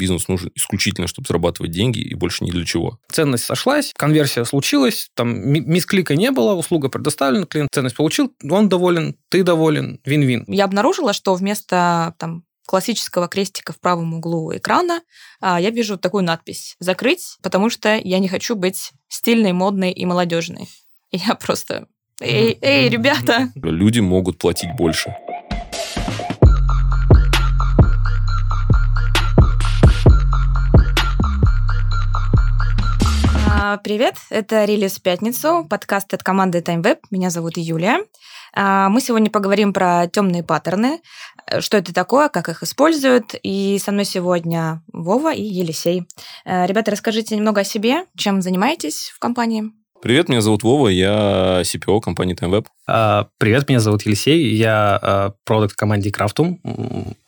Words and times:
бизнес 0.00 0.26
нужен 0.28 0.50
исключительно, 0.54 1.06
чтобы 1.06 1.26
зарабатывать 1.28 1.70
деньги 1.70 2.00
и 2.00 2.14
больше 2.14 2.42
ни 2.44 2.50
для 2.50 2.64
чего. 2.64 2.98
Ценность 3.10 3.44
сошлась, 3.44 3.92
конверсия 3.96 4.44
случилась, 4.44 5.10
там 5.14 5.28
мисклика 5.48 6.16
не 6.16 6.30
было, 6.30 6.54
услуга 6.54 6.88
предоставлена, 6.88 7.46
клиент 7.46 7.70
ценность 7.72 7.96
получил, 7.96 8.32
он 8.48 8.68
доволен, 8.68 9.16
ты 9.28 9.42
доволен, 9.42 10.00
вин-вин. 10.04 10.44
Я 10.48 10.64
обнаружила, 10.64 11.12
что 11.12 11.34
вместо 11.34 12.14
там, 12.18 12.44
классического 12.66 13.28
крестика 13.28 13.72
в 13.72 13.80
правом 13.80 14.14
углу 14.14 14.56
экрана 14.56 15.02
а, 15.40 15.60
я 15.60 15.70
вижу 15.70 15.98
такую 15.98 16.24
надпись 16.24 16.76
«Закрыть», 16.78 17.36
потому 17.42 17.68
что 17.68 17.96
я 17.96 18.18
не 18.18 18.28
хочу 18.28 18.56
быть 18.56 18.92
стильной, 19.08 19.52
модной 19.52 19.92
и 19.92 20.06
молодежной. 20.06 20.68
И 21.10 21.18
я 21.18 21.34
просто 21.34 21.86
«Эй, 22.20 22.58
эй, 22.60 22.88
ребята!» 22.88 23.50
Люди 23.54 24.00
могут 24.00 24.38
платить 24.38 24.70
больше. 24.76 25.14
Привет, 33.82 34.14
это 34.30 34.64
«Релиз 34.64 34.94
в 34.94 35.02
пятницу», 35.02 35.66
подкаст 35.68 36.14
от 36.14 36.22
команды 36.22 36.60
TimeWeb. 36.60 36.98
Меня 37.10 37.30
зовут 37.30 37.56
Юлия. 37.56 37.98
А, 38.54 38.88
мы 38.88 39.00
сегодня 39.00 39.30
поговорим 39.30 39.72
про 39.72 40.06
темные 40.06 40.42
паттерны, 40.42 41.00
э, 41.46 41.60
что 41.60 41.76
это 41.76 41.92
такое, 41.92 42.30
как 42.30 42.48
их 42.48 42.62
используют. 42.62 43.34
И 43.42 43.78
со 43.78 43.92
мной 43.92 44.06
сегодня 44.06 44.82
Вова 44.92 45.34
и 45.34 45.42
Елисей. 45.42 46.06
Э, 46.46 46.66
ребята, 46.66 46.90
расскажите 46.90 47.36
немного 47.36 47.60
о 47.60 47.64
себе, 47.64 48.06
чем 48.16 48.40
занимаетесь 48.40 49.12
в 49.14 49.18
компании. 49.18 49.64
Привет, 50.00 50.30
меня 50.30 50.40
зовут 50.40 50.62
Вова, 50.62 50.88
я 50.88 51.60
CPO 51.60 52.00
компании 52.00 52.34
TimeWeb. 52.34 52.66
А, 52.86 53.28
привет, 53.36 53.68
меня 53.68 53.80
зовут 53.80 54.02
Елисей, 54.06 54.54
я 54.56 55.34
продукт 55.44 55.74
в 55.74 55.76
команде 55.76 56.10
Craftum. 56.10 56.56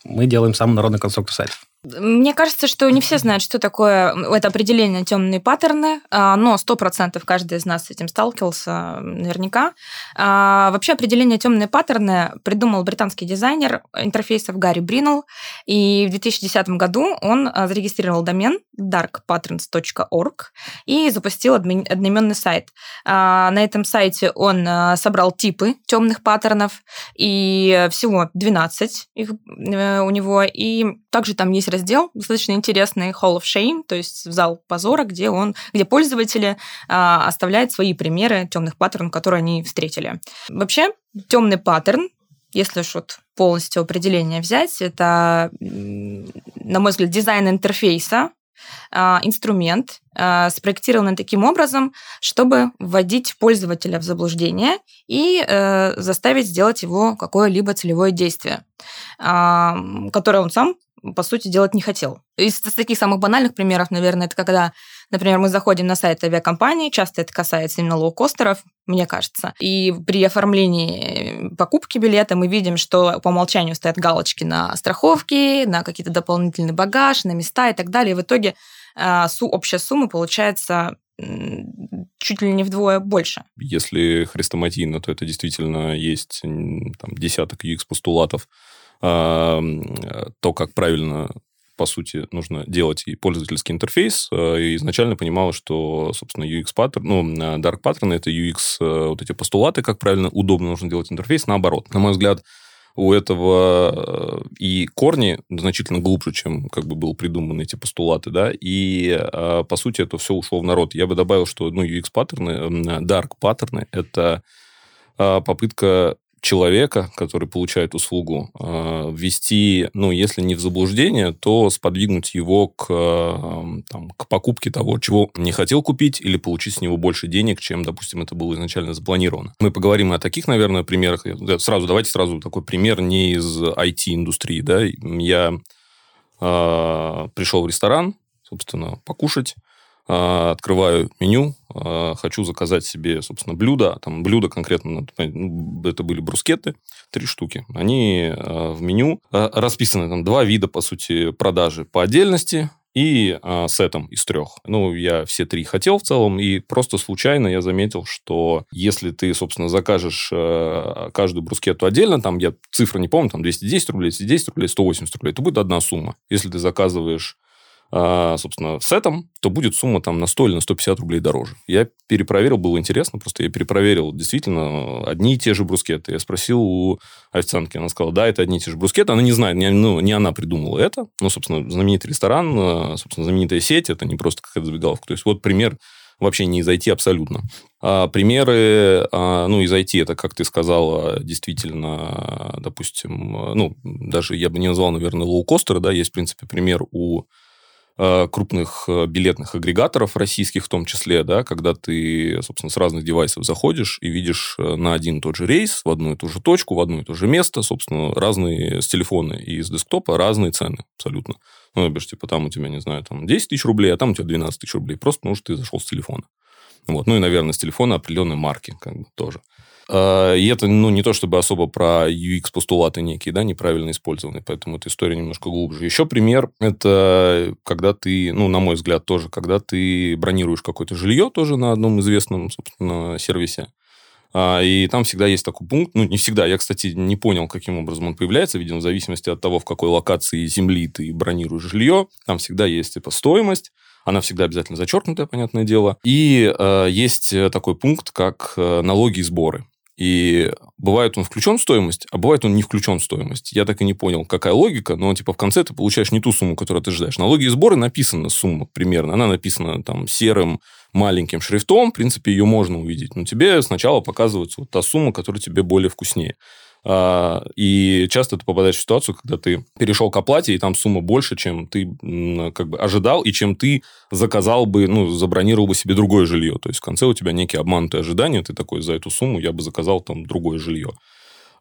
Мы 0.03 0.25
делаем 0.25 0.55
самый 0.55 0.73
народный 0.73 0.99
конструктор 0.99 1.35
сайтов. 1.35 1.67
Мне 1.83 2.33
кажется, 2.33 2.67
что 2.67 2.89
не 2.89 3.01
все 3.01 3.17
знают, 3.17 3.43
что 3.43 3.59
такое 3.59 4.15
это 4.33 4.47
определение 4.47 5.03
темные 5.03 5.41
паттерны, 5.41 5.99
а, 6.09 6.37
но 6.37 6.57
сто 6.57 6.77
процентов 6.77 7.25
каждый 7.25 7.57
из 7.57 7.65
нас 7.65 7.87
с 7.87 7.91
этим 7.91 8.07
сталкивался 8.07 9.01
наверняка. 9.01 9.73
А, 10.15 10.71
вообще 10.71 10.93
определение 10.93 11.37
темные 11.37 11.67
паттерны 11.67 12.31
придумал 12.43 12.85
британский 12.85 13.25
дизайнер 13.25 13.83
интерфейсов 13.97 14.57
Гарри 14.57 14.79
Бриннелл, 14.79 15.25
и 15.65 16.05
в 16.07 16.11
2010 16.11 16.69
году 16.69 17.17
он 17.21 17.51
а, 17.53 17.67
зарегистрировал 17.67 18.21
домен 18.21 18.59
darkpatterns.org 18.79 20.53
и 20.85 21.09
запустил 21.09 21.55
одноименный 21.55 22.33
сайт. 22.33 22.69
На 23.05 23.53
этом 23.55 23.83
сайте 23.83 24.31
он 24.31 24.67
собрал 24.95 25.31
типы 25.31 25.75
темных 25.85 26.23
паттернов, 26.23 26.81
и 27.15 27.87
всего 27.91 28.29
12 28.33 29.09
их 29.13 29.31
э, 29.31 29.99
у 29.99 30.09
него, 30.09 30.43
и 30.43 30.85
также 31.11 31.35
там 31.35 31.51
есть 31.51 31.67
раздел 31.73 32.09
достаточно 32.13 32.53
интересный 32.53 33.11
Hall 33.11 33.37
of 33.37 33.41
Shame, 33.41 33.83
то 33.87 33.95
есть 33.95 34.23
зал 34.31 34.61
позора, 34.67 35.03
где 35.03 35.29
он, 35.29 35.55
где 35.73 35.85
пользователи 35.85 36.57
а, 36.87 37.27
оставляют 37.27 37.71
свои 37.71 37.93
примеры 37.93 38.47
темных 38.49 38.77
паттернов, 38.77 39.11
которые 39.11 39.39
они 39.39 39.63
встретили. 39.63 40.21
Вообще 40.49 40.91
темный 41.27 41.57
паттерн 41.57 42.09
если 42.53 42.81
уж 42.81 42.93
вот 42.93 43.19
полностью 43.35 43.81
определение 43.81 44.39
взять, 44.39 44.79
это, 44.79 45.49
на 45.59 46.79
мой 46.79 46.91
взгляд, 46.91 47.09
дизайн 47.09 47.49
интерфейса, 47.49 48.29
а, 48.91 49.19
инструмент, 49.23 50.01
а, 50.15 50.49
спроектированный 50.49 51.15
таким 51.15 51.43
образом, 51.43 51.93
чтобы 52.21 52.71
вводить 52.79 53.35
пользователя 53.39 53.99
в 53.99 54.03
заблуждение 54.03 54.77
и 55.07 55.43
э, 55.45 55.99
заставить 55.99 56.47
сделать 56.47 56.83
его 56.83 57.15
какое-либо 57.15 57.73
целевое 57.73 58.11
действие, 58.11 58.63
которое 59.17 60.39
он 60.39 60.49
сам 60.49 60.75
по 61.15 61.23
сути, 61.23 61.49
делать 61.49 61.73
не 61.73 61.81
хотел. 61.81 62.21
Из 62.37 62.59
таких 62.59 62.97
самых 62.97 63.19
банальных 63.19 63.53
примеров, 63.53 63.91
наверное, 63.91 64.27
это 64.27 64.35
когда, 64.35 64.73
например, 65.11 65.39
мы 65.39 65.49
заходим 65.49 65.85
на 65.85 65.95
сайт 65.95 66.23
авиакомпании, 66.23 66.89
часто 66.89 67.21
это 67.21 67.33
касается 67.33 67.81
именно 67.81 67.97
лоукостеров, 67.97 68.63
мне 68.85 69.05
кажется, 69.05 69.53
и 69.59 69.93
при 70.05 70.23
оформлении 70.23 71.53
покупки 71.55 71.97
билета 71.97 72.35
мы 72.35 72.47
видим, 72.47 72.77
что 72.77 73.19
по 73.21 73.29
умолчанию 73.29 73.75
стоят 73.75 73.97
галочки 73.97 74.43
на 74.43 74.75
страховки, 74.75 75.65
на 75.65 75.83
какие-то 75.83 76.11
дополнительный 76.11 76.73
багаж, 76.73 77.23
на 77.25 77.31
места 77.31 77.69
и 77.69 77.73
так 77.73 77.89
далее. 77.89 78.11
И 78.11 78.15
в 78.15 78.21
итоге 78.21 78.55
а, 78.95 79.27
общая 79.41 79.79
сумма 79.79 80.07
получается 80.07 80.97
чуть 82.17 82.41
ли 82.41 82.51
не 82.51 82.63
вдвое 82.63 82.99
больше. 82.99 83.43
Если 83.57 84.25
хрестоматийно, 84.25 84.99
то 84.99 85.11
это 85.11 85.25
действительно 85.25 85.95
есть 85.95 86.41
там, 86.41 87.15
десяток 87.15 87.63
UX-постулатов, 87.63 88.47
то, 89.03 90.53
как 90.55 90.73
правильно 90.73 91.29
по 91.75 91.85
сути, 91.85 92.27
нужно 92.31 92.63
делать 92.67 93.03
и 93.05 93.15
пользовательский 93.15 93.73
интерфейс. 93.73 94.27
Э, 94.31 94.59
и 94.59 94.75
изначально 94.75 95.15
понималось, 95.15 95.55
что, 95.55 96.11
собственно, 96.13 96.45
UX 96.45 96.67
паттерн, 96.73 97.05
ну, 97.05 97.23
dark 97.57 97.79
паттерны 97.79 98.13
это 98.13 98.29
UX, 98.29 98.77
э, 98.79 99.07
вот 99.07 99.21
эти 99.21 99.31
постулаты, 99.31 99.81
как 99.81 99.99
правильно, 99.99 100.29
удобно 100.29 100.69
нужно 100.69 100.89
делать 100.89 101.11
интерфейс, 101.11 101.47
наоборот. 101.47 101.91
На 101.93 101.99
мой 101.99 102.11
взгляд, 102.11 102.43
у 102.95 103.11
этого 103.11 103.91
э, 103.95 104.41
и 104.59 104.85
корни 104.93 105.39
значительно 105.49 105.99
глубже, 105.99 106.31
чем 106.31 106.69
как 106.69 106.85
бы 106.85 106.95
был 106.95 107.15
придуманы 107.15 107.63
эти 107.63 107.75
постулаты, 107.75 108.29
да, 108.29 108.51
и 108.53 109.19
по 109.31 109.75
сути 109.75 110.01
это 110.01 110.19
все 110.19 110.35
ушло 110.35 110.59
в 110.59 110.63
народ. 110.63 110.93
Я 110.93 111.07
бы 111.07 111.15
добавил, 111.15 111.47
что 111.47 111.71
ну, 111.71 111.83
UX 111.83 112.05
паттерны, 112.13 113.01
dark 113.01 113.31
паттерны 113.39 113.87
это 113.91 114.43
попытка 115.17 116.17
человека, 116.43 117.09
который 117.15 117.47
получает 117.47 117.95
услугу, 117.95 118.51
а, 118.59 119.09
ввести, 119.09 119.87
ну, 119.93 120.11
если 120.11 120.41
не 120.41 120.55
в 120.55 120.59
заблуждение, 120.59 121.31
то 121.31 121.69
сподвигнуть 121.69 122.35
его 122.35 122.67
к, 122.67 122.87
там, 123.89 124.09
к 124.17 124.27
покупке 124.27 124.69
того, 124.69 124.99
чего 124.99 125.31
не 125.35 125.53
хотел 125.53 125.81
купить, 125.81 126.19
или 126.19 126.35
получить 126.35 126.75
с 126.75 126.81
него 126.81 126.97
больше 126.97 127.27
денег, 127.27 127.61
чем, 127.61 127.83
допустим, 127.83 128.21
это 128.21 128.35
было 128.35 128.53
изначально 128.53 128.93
запланировано. 128.93 129.53
Мы 129.61 129.71
поговорим 129.71 130.11
о 130.11 130.19
таких, 130.19 130.47
наверное, 130.47 130.83
примерах. 130.83 131.25
Сразу, 131.59 131.87
давайте 131.87 132.11
сразу 132.11 132.41
такой 132.41 132.61
пример 132.61 132.99
не 132.99 133.31
из 133.31 133.61
IT-индустрии. 133.61 134.59
Да? 134.59 134.81
Я 134.83 135.53
э, 136.41 137.29
пришел 137.33 137.63
в 137.63 137.67
ресторан, 137.67 138.15
собственно, 138.43 138.99
покушать, 139.05 139.55
открываю 140.05 141.09
меню, 141.19 141.55
а, 141.73 142.15
хочу 142.15 142.43
заказать 142.43 142.85
себе, 142.85 143.21
собственно, 143.21 143.55
блюдо. 143.55 143.97
Там 144.01 144.23
блюдо 144.23 144.49
конкретно, 144.49 145.05
ну, 145.17 145.81
это 145.83 146.03
были 146.03 146.19
брускеты, 146.19 146.75
три 147.09 147.25
штуки. 147.25 147.65
Они 147.73 148.31
а, 148.35 148.73
в 148.73 148.81
меню 148.81 149.21
расписаны 149.31 150.09
там 150.09 150.23
два 150.23 150.43
вида, 150.43 150.67
по 150.67 150.81
сути, 150.81 151.31
продажи 151.31 151.85
по 151.85 152.03
отдельности 152.03 152.69
и 152.93 153.39
а, 153.41 153.67
сетом 153.67 154.05
из 154.07 154.23
трех. 154.25 154.57
Ну, 154.65 154.93
я 154.93 155.25
все 155.25 155.45
три 155.45 155.63
хотел 155.63 155.97
в 155.97 156.03
целом, 156.03 156.39
и 156.39 156.59
просто 156.59 156.97
случайно 156.97 157.47
я 157.47 157.61
заметил, 157.61 158.05
что 158.05 158.65
если 158.71 159.11
ты, 159.11 159.33
собственно, 159.33 159.69
закажешь 159.69 160.29
а, 160.31 161.09
каждую 161.11 161.43
брускету 161.43 161.85
отдельно, 161.85 162.21
там 162.21 162.37
я 162.37 162.53
цифры 162.71 162.99
не 162.99 163.07
помню, 163.07 163.29
там 163.31 163.41
210 163.41 163.89
рублей, 163.89 164.11
210 164.11 164.49
рублей, 164.49 164.67
180 164.67 165.15
рублей, 165.15 165.33
то 165.33 165.41
будет 165.41 165.57
одна 165.57 165.79
сумма. 165.81 166.15
Если 166.29 166.49
ты 166.49 166.59
заказываешь 166.59 167.37
а, 167.41 167.42
собственно, 167.93 168.79
сетом, 168.81 169.29
то 169.39 169.51
будет 169.51 169.75
сумма 169.75 170.01
там 170.01 170.19
на 170.19 170.25
100 170.25 170.47
или 170.47 170.55
на 170.55 170.61
150 170.61 170.99
рублей 170.99 171.19
дороже. 171.19 171.55
Я 171.67 171.87
перепроверил, 172.07 172.57
было 172.57 172.79
интересно, 172.79 173.19
просто 173.19 173.43
я 173.43 173.49
перепроверил 173.49 174.11
действительно 174.11 175.03
одни 175.05 175.35
и 175.35 175.37
те 175.37 175.53
же 175.53 175.63
брускеты. 175.63 176.13
Я 176.13 176.19
спросил 176.19 176.59
у 176.59 176.99
официантки, 177.31 177.77
она 177.77 177.89
сказала, 177.89 178.11
да, 178.11 178.27
это 178.27 178.41
одни 178.41 178.57
и 178.57 178.59
те 178.59 178.71
же 178.71 178.77
брускеты. 178.77 179.13
Она 179.13 179.21
не 179.21 179.31
знает, 179.31 179.57
не, 179.57 179.69
ну, 179.69 179.99
не 179.99 180.11
она 180.11 180.31
придумала 180.31 180.79
это, 180.79 181.05
но, 181.21 181.29
собственно, 181.29 181.69
знаменитый 181.69 182.09
ресторан, 182.09 182.55
а, 182.57 182.97
собственно, 182.97 183.25
знаменитая 183.25 183.59
сеть, 183.59 183.91
это 183.91 184.05
не 184.05 184.15
просто 184.15 184.41
какая-то 184.41 184.65
забегаловка. 184.65 185.05
То 185.05 185.13
есть, 185.13 185.25
вот 185.25 185.43
пример 185.43 185.77
вообще 186.19 186.47
не 186.47 186.61
IT 186.61 186.91
абсолютно. 186.91 187.43
А 187.79 188.07
примеры, 188.07 189.07
а, 189.11 189.47
ну, 189.47 189.61
из 189.61 189.71
IT, 189.71 190.01
это, 190.01 190.15
как 190.15 190.33
ты 190.33 190.45
сказала, 190.45 191.19
действительно, 191.19 192.55
допустим, 192.57 193.33
ну, 193.53 193.77
даже 193.83 194.35
я 194.35 194.49
бы 194.49 194.57
не 194.57 194.69
назвал, 194.69 194.89
наверное, 194.89 195.27
лоукостеры, 195.27 195.79
да, 195.79 195.91
есть, 195.91 196.09
в 196.09 196.13
принципе, 196.13 196.47
пример 196.47 196.81
у 196.91 197.25
Э, 197.25 197.42
крупных 197.95 198.85
э, 198.87 199.05
билетных 199.05 199.53
агрегаторов 199.53 200.17
российских 200.17 200.65
в 200.65 200.69
том 200.69 200.85
числе, 200.85 201.23
да, 201.23 201.43
когда 201.43 201.75
ты, 201.75 202.41
собственно, 202.41 202.71
с 202.71 202.77
разных 202.77 203.03
девайсов 203.03 203.45
заходишь 203.45 203.99
и 204.01 204.09
видишь 204.09 204.55
э, 204.57 204.75
на 204.75 204.93
один 204.93 205.17
и 205.17 205.21
тот 205.21 205.35
же 205.35 205.45
рейс, 205.45 205.81
в 205.85 205.89
одну 205.89 206.13
и 206.13 206.15
ту 206.15 206.27
же 206.27 206.41
точку, 206.41 206.73
в 206.73 206.79
одно 206.79 207.01
и 207.01 207.03
то 207.03 207.13
же 207.13 207.27
место, 207.27 207.61
собственно, 207.61 208.13
разные 208.15 208.81
с 208.81 208.87
телефона 208.87 209.33
и 209.33 209.61
с 209.61 209.69
десктопа 209.69 210.17
разные 210.17 210.51
цены 210.51 210.85
абсолютно. 210.97 211.35
Ну, 211.75 211.83
например, 211.83 212.03
типа 212.03 212.25
там 212.27 212.45
у 212.45 212.49
тебя, 212.49 212.67
не 212.69 212.81
знаю, 212.81 213.03
там 213.03 213.27
10 213.27 213.49
тысяч 213.49 213.65
рублей, 213.65 213.93
а 213.93 213.97
там 213.97 214.11
у 214.11 214.13
тебя 214.15 214.25
12 214.25 214.59
тысяч 214.59 214.73
рублей, 214.73 214.97
просто 214.97 215.21
потому 215.21 215.35
что 215.35 215.53
ты 215.53 215.55
зашел 215.55 215.79
с 215.79 215.85
телефона. 215.85 216.23
Вот. 216.87 217.05
Ну 217.05 217.15
и, 217.15 217.19
наверное, 217.19 217.53
с 217.53 217.57
телефона 217.57 217.95
определенной 217.95 218.35
марки 218.35 218.75
как 218.79 218.97
бы 218.97 219.05
тоже. 219.15 219.41
А, 219.89 220.33
и 220.35 220.47
это, 220.47 220.67
ну, 220.67 220.89
не 220.89 221.03
то 221.03 221.13
чтобы 221.13 221.37
особо 221.37 221.67
про 221.67 222.09
UX-постулаты 222.09 223.01
некие, 223.01 223.33
да, 223.33 223.43
неправильно 223.43 223.91
использованы, 223.91 224.41
поэтому 224.45 224.77
эта 224.77 224.89
история 224.89 225.15
немножко 225.15 225.49
глубже. 225.49 225.85
Еще 225.85 226.05
пример– 226.05 226.49
это 226.59 227.55
когда 227.63 227.93
ты, 227.93 228.31
ну, 228.33 228.47
на 228.47 228.59
мой 228.59 228.75
взгляд, 228.75 229.05
тоже, 229.05 229.29
когда 229.29 229.59
ты 229.59 230.15
бронируешь 230.17 230.61
какое-то 230.61 230.95
жилье 230.95 231.29
тоже 231.33 231.57
на 231.57 231.71
одном 231.71 231.99
известном, 231.99 232.49
собственно, 232.49 233.17
сервисе, 233.19 233.67
А, 234.35 234.61
и 234.61 234.87
там 234.87 235.03
всегда 235.03 235.27
есть 235.27 235.45
такой 235.45 235.67
пункт, 235.67 235.91
ну, 235.93 236.05
не 236.05 236.17
всегда, 236.17 236.47
я, 236.47 236.57
кстати, 236.57 236.87
не 236.87 237.15
понял, 237.15 237.47
каким 237.47 237.77
образом 237.77 238.07
он 238.07 238.15
появляется, 238.15 238.57
видимо, 238.57 238.79
в 238.79 238.81
зависимости 238.81 239.29
от 239.29 239.41
того, 239.41 239.59
в 239.59 239.65
какой 239.65 239.89
локации 239.89 240.47
земли 240.47 240.87
ты 240.87 241.13
бронируешь 241.13 241.63
жилье, 241.63 242.07
там 242.25 242.39
всегда 242.39 242.65
есть, 242.65 242.95
типа, 242.95 243.11
стоимость, 243.11 243.71
она 244.05 244.21
всегда 244.21 244.45
обязательно 244.45 244.75
зачеркнутая, 244.75 245.27
понятное 245.27 245.63
дело. 245.63 245.97
И 246.03 246.51
э, 246.57 246.87
есть 246.89 247.33
такой 247.51 247.75
пункт, 247.75 248.11
как 248.11 248.53
э, 248.57 248.81
налоги 248.81 249.19
и 249.19 249.23
сборы. 249.23 249.65
И 249.95 250.51
бывает 250.77 251.17
он 251.17 251.23
включен 251.23 251.57
в 251.57 251.61
стоимость, 251.61 252.07
а 252.11 252.17
бывает 252.17 252.43
он 252.45 252.55
не 252.55 252.63
включен 252.63 252.99
в 252.99 253.03
стоимость. 253.03 253.51
Я 253.51 253.63
так 253.63 253.79
и 253.81 253.85
не 253.85 253.93
понял, 253.93 254.25
какая 254.25 254.53
логика, 254.53 254.95
но 254.95 255.13
типа 255.13 255.33
в 255.33 255.37
конце 255.37 255.63
ты 255.63 255.73
получаешь 255.75 256.11
не 256.11 256.19
ту 256.19 256.31
сумму, 256.31 256.55
которую 256.55 256.81
ты 256.83 256.89
ожидаешь. 256.89 257.19
Налоги 257.19 257.45
и 257.45 257.49
сборы 257.49 257.75
написана 257.75 258.29
сумма 258.29 258.65
примерно. 258.65 259.13
Она 259.13 259.27
написана 259.27 259.83
там 259.83 260.07
серым 260.07 260.59
маленьким 260.93 261.41
шрифтом. 261.41 261.91
В 261.91 261.93
принципе, 261.93 262.31
ее 262.31 262.45
можно 262.45 262.79
увидеть. 262.79 263.15
Но 263.15 263.23
тебе 263.23 263.61
сначала 263.61 264.01
показывается 264.01 264.61
вот 264.61 264.71
та 264.71 264.81
сумма, 264.81 265.13
которая 265.13 265.39
тебе 265.39 265.61
более 265.61 265.89
вкуснее. 265.89 266.37
А, 266.85 267.45
и 267.55 268.07
часто 268.09 268.37
ты 268.37 268.45
попадаешь 268.45 268.75
в 268.75 268.81
ситуацию, 268.81 269.15
когда 269.15 269.37
ты 269.37 269.65
перешел 269.79 270.11
к 270.11 270.17
оплате, 270.17 270.53
и 270.53 270.57
там 270.57 270.75
сумма 270.75 271.01
больше, 271.01 271.35
чем 271.35 271.67
ты 271.67 271.85
как 272.51 272.69
бы 272.69 272.77
ожидал, 272.77 273.21
и 273.21 273.31
чем 273.31 273.55
ты 273.55 273.83
заказал 274.11 274.65
бы, 274.65 274.87
ну, 274.87 275.09
забронировал 275.09 275.67
бы 275.67 275.75
себе 275.75 275.95
другое 275.95 276.25
жилье. 276.25 276.57
То 276.61 276.69
есть, 276.69 276.79
в 276.79 276.83
конце 276.83 277.05
у 277.05 277.13
тебя 277.13 277.31
некие 277.31 277.61
обманутые 277.61 278.01
ожидания, 278.01 278.43
ты 278.43 278.53
такой, 278.53 278.81
за 278.81 278.93
эту 278.93 279.09
сумму 279.09 279.39
я 279.39 279.53
бы 279.53 279.61
заказал 279.61 280.01
там 280.01 280.25
другое 280.25 280.59
жилье. 280.59 280.91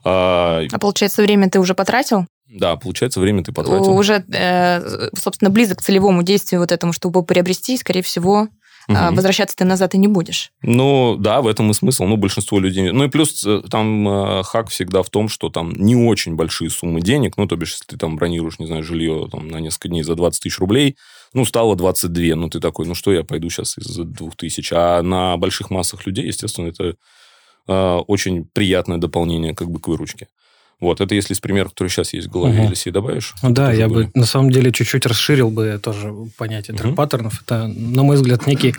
А, 0.04 0.62
а 0.70 0.78
получается, 0.78 1.22
время 1.22 1.48
ты 1.48 1.60
уже 1.60 1.75
потратил? 1.75 2.26
Да, 2.48 2.76
получается, 2.76 3.20
время 3.20 3.44
ты 3.44 3.52
потратил. 3.52 3.92
Уже, 3.92 4.25
э, 4.32 5.08
собственно, 5.16 5.50
близок 5.50 5.78
к 5.78 5.82
целевому 5.82 6.22
действию 6.22 6.60
вот 6.60 6.72
этому, 6.72 6.92
чтобы 6.92 7.25
приобрести, 7.25 7.78
скорее 7.78 8.02
всего, 8.02 8.48
угу. 8.88 9.14
возвращаться 9.14 9.56
ты 9.56 9.64
назад 9.64 9.94
и 9.94 9.99
не 9.99 10.08
будешь. 10.08 10.50
Ну, 10.62 11.17
да, 11.19 11.40
в 11.40 11.46
этом 11.46 11.70
и 11.70 11.75
смысл. 11.75 12.05
Ну, 12.05 12.17
большинство 12.17 12.58
людей... 12.58 12.90
Ну, 12.90 13.05
и 13.05 13.08
плюс 13.08 13.44
э, 13.44 13.62
там 13.70 14.08
э, 14.08 14.43
хак 14.43 14.69
всегда 14.70 15.02
в 15.02 15.11
том, 15.11 15.29
что 15.29 15.49
там 15.49 15.73
не 15.73 15.96
очень 15.96 16.34
большие 16.34 16.70
суммы 16.70 17.00
денег. 17.00 17.37
Ну, 17.37 17.46
то 17.46 17.56
бишь, 17.56 17.73
если 17.73 17.84
ты 17.87 17.96
там 17.96 18.17
бронируешь, 18.17 18.58
не 18.58 18.67
знаю, 18.67 18.82
жилье 18.82 19.29
там, 19.31 19.49
на 19.49 19.58
несколько 19.58 19.88
дней 19.88 20.02
за 20.02 20.14
20 20.14 20.43
тысяч 20.43 20.58
рублей, 20.58 20.96
ну, 21.34 21.44
стало 21.44 21.76
22. 21.76 22.37
Ну, 22.37 22.49
ты 22.49 22.61
такой, 22.61 22.87
ну, 22.87 22.94
что 22.94 23.12
я 23.12 23.25
пойду 23.25 23.50
сейчас 23.50 23.79
из-за 23.79 24.05
2000? 24.05 24.75
А 24.75 25.02
на 25.02 25.37
больших 25.37 25.70
массах 25.70 26.06
людей, 26.06 26.26
естественно, 26.26 26.69
это 26.69 26.94
э, 27.69 27.96
очень 28.06 28.44
приятное 28.44 28.99
дополнение 28.99 29.55
как 29.55 29.70
бы 29.70 29.81
к 29.81 29.88
выручке. 29.88 30.28
Вот, 30.82 31.00
это 31.00 31.14
если 31.14 31.32
из 31.32 31.38
примера, 31.38 31.69
который 31.69 31.87
сейчас 31.87 32.12
есть 32.12 32.26
в 32.26 32.31
голове, 32.32 32.62
угу. 32.62 32.70
если 32.70 32.90
добавишь. 32.90 33.34
Ну, 33.40 33.50
да, 33.50 33.73
я 33.73 33.88
бы 33.88 34.11
на 34.14 34.26
самом 34.26 34.50
деле 34.50 34.73
чуть-чуть 34.73 35.06
расширил 35.06 35.49
бы 35.49 35.79
тоже 35.81 36.12
понятие 36.37 36.76
угу. 36.76 36.96
паттернов. 36.96 37.40
Это, 37.40 37.69
на 37.69 38.02
мой 38.02 38.17
взгляд, 38.17 38.49
некий 38.49 38.75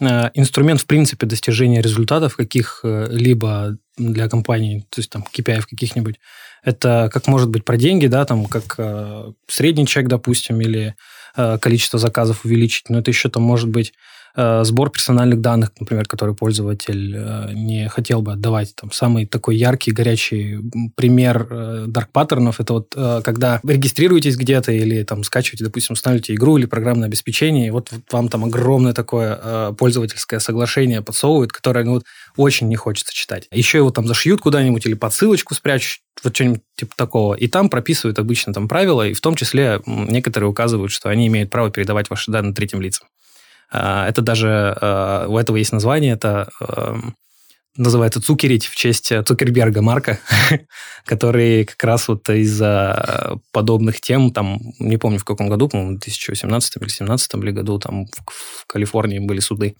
э, 0.00 0.30
инструмент, 0.34 0.80
в 0.80 0.86
принципе, 0.86 1.26
достижения 1.26 1.82
результатов 1.82 2.36
каких-либо 2.36 3.76
для 3.96 4.28
компании, 4.28 4.86
то 4.88 5.00
есть 5.00 5.10
там 5.10 5.24
KPI 5.36 5.62
каких-нибудь. 5.68 6.20
Это 6.62 7.10
как 7.12 7.26
может 7.26 7.50
быть 7.50 7.64
про 7.64 7.76
деньги, 7.76 8.06
да, 8.06 8.24
там 8.24 8.46
как 8.46 8.76
э, 8.78 9.32
средний 9.48 9.88
чек, 9.88 10.06
допустим, 10.06 10.60
или 10.60 10.94
э, 11.36 11.58
количество 11.58 11.98
заказов 11.98 12.44
увеличить, 12.44 12.88
но 12.88 13.00
это 13.00 13.10
еще 13.10 13.30
там 13.30 13.42
может 13.42 13.68
быть 13.68 13.92
Э, 14.36 14.62
сбор 14.64 14.90
персональных 14.90 15.40
данных, 15.40 15.70
например, 15.80 16.06
который 16.06 16.34
пользователь 16.34 17.14
э, 17.16 17.52
не 17.54 17.88
хотел 17.88 18.22
бы 18.22 18.32
отдавать. 18.32 18.74
Там 18.76 18.92
самый 18.92 19.26
такой 19.26 19.56
яркий, 19.56 19.90
горячий 19.90 20.60
пример 20.94 21.48
dark 21.88 22.04
э, 22.04 22.12
паттернов 22.12 22.60
это 22.60 22.72
вот 22.72 22.94
когда 23.24 23.60
вы 23.62 23.74
регистрируетесь 23.74 24.36
где-то 24.36 24.72
или 24.72 25.02
там 25.02 25.24
скачиваете, 25.24 25.64
допустим, 25.64 25.94
устанавливаете 25.94 26.34
игру 26.34 26.56
или 26.56 26.66
программное 26.66 27.08
обеспечение, 27.08 27.68
и 27.68 27.70
вот 27.70 27.90
вам 28.10 28.28
там 28.28 28.44
огромное 28.44 28.92
такое 28.92 29.72
пользовательское 29.72 30.40
соглашение 30.40 31.02
подсовывают, 31.02 31.52
которое 31.52 31.84
ну, 31.84 31.94
вот, 31.94 32.04
очень 32.36 32.68
не 32.68 32.76
хочется 32.76 33.14
читать. 33.14 33.48
Еще 33.50 33.78
его 33.78 33.90
там 33.90 34.06
зашьют 34.06 34.40
куда-нибудь 34.40 34.86
или 34.86 34.94
под 34.94 35.12
ссылочку 35.12 35.54
спрячут, 35.54 36.00
вот 36.22 36.34
что-нибудь 36.34 36.62
типа 36.76 36.94
такого. 36.96 37.34
И 37.34 37.48
там 37.48 37.68
прописывают 37.68 38.18
обычно 38.18 38.52
там 38.52 38.68
правила, 38.68 39.06
и 39.06 39.14
в 39.14 39.20
том 39.20 39.34
числе 39.34 39.80
некоторые 39.86 40.48
указывают, 40.48 40.92
что 40.92 41.08
они 41.08 41.26
имеют 41.26 41.50
право 41.50 41.70
передавать 41.70 42.10
ваши 42.10 42.30
данные 42.30 42.54
третьим 42.54 42.80
лицам. 42.80 43.06
А, 43.70 44.08
это 44.08 44.22
даже, 44.22 44.76
а, 44.80 45.26
у 45.28 45.36
этого 45.36 45.56
есть 45.56 45.72
название, 45.72 46.12
это 46.12 46.50
эм, 46.60 47.14
называется 47.78 48.20
Цукерить 48.20 48.66
в 48.66 48.74
честь 48.74 49.12
Цукерберга 49.24 49.80
Марка, 49.82 50.18
который 51.04 51.64
как 51.64 51.82
раз 51.84 52.08
вот 52.08 52.28
из-за 52.28 53.38
подобных 53.52 54.00
тем, 54.00 54.32
там, 54.32 54.58
не 54.78 54.96
помню 54.98 55.18
в 55.18 55.24
каком 55.24 55.48
году, 55.48 55.68
по-моему, 55.68 55.92
в 55.92 56.00
2018 56.00 56.76
или 56.76 56.80
2017 56.80 57.34
или 57.34 57.50
году, 57.52 57.78
там 57.78 58.06
в, 58.06 58.66
Калифорнии 58.66 59.20
были 59.20 59.40
суды 59.40 59.76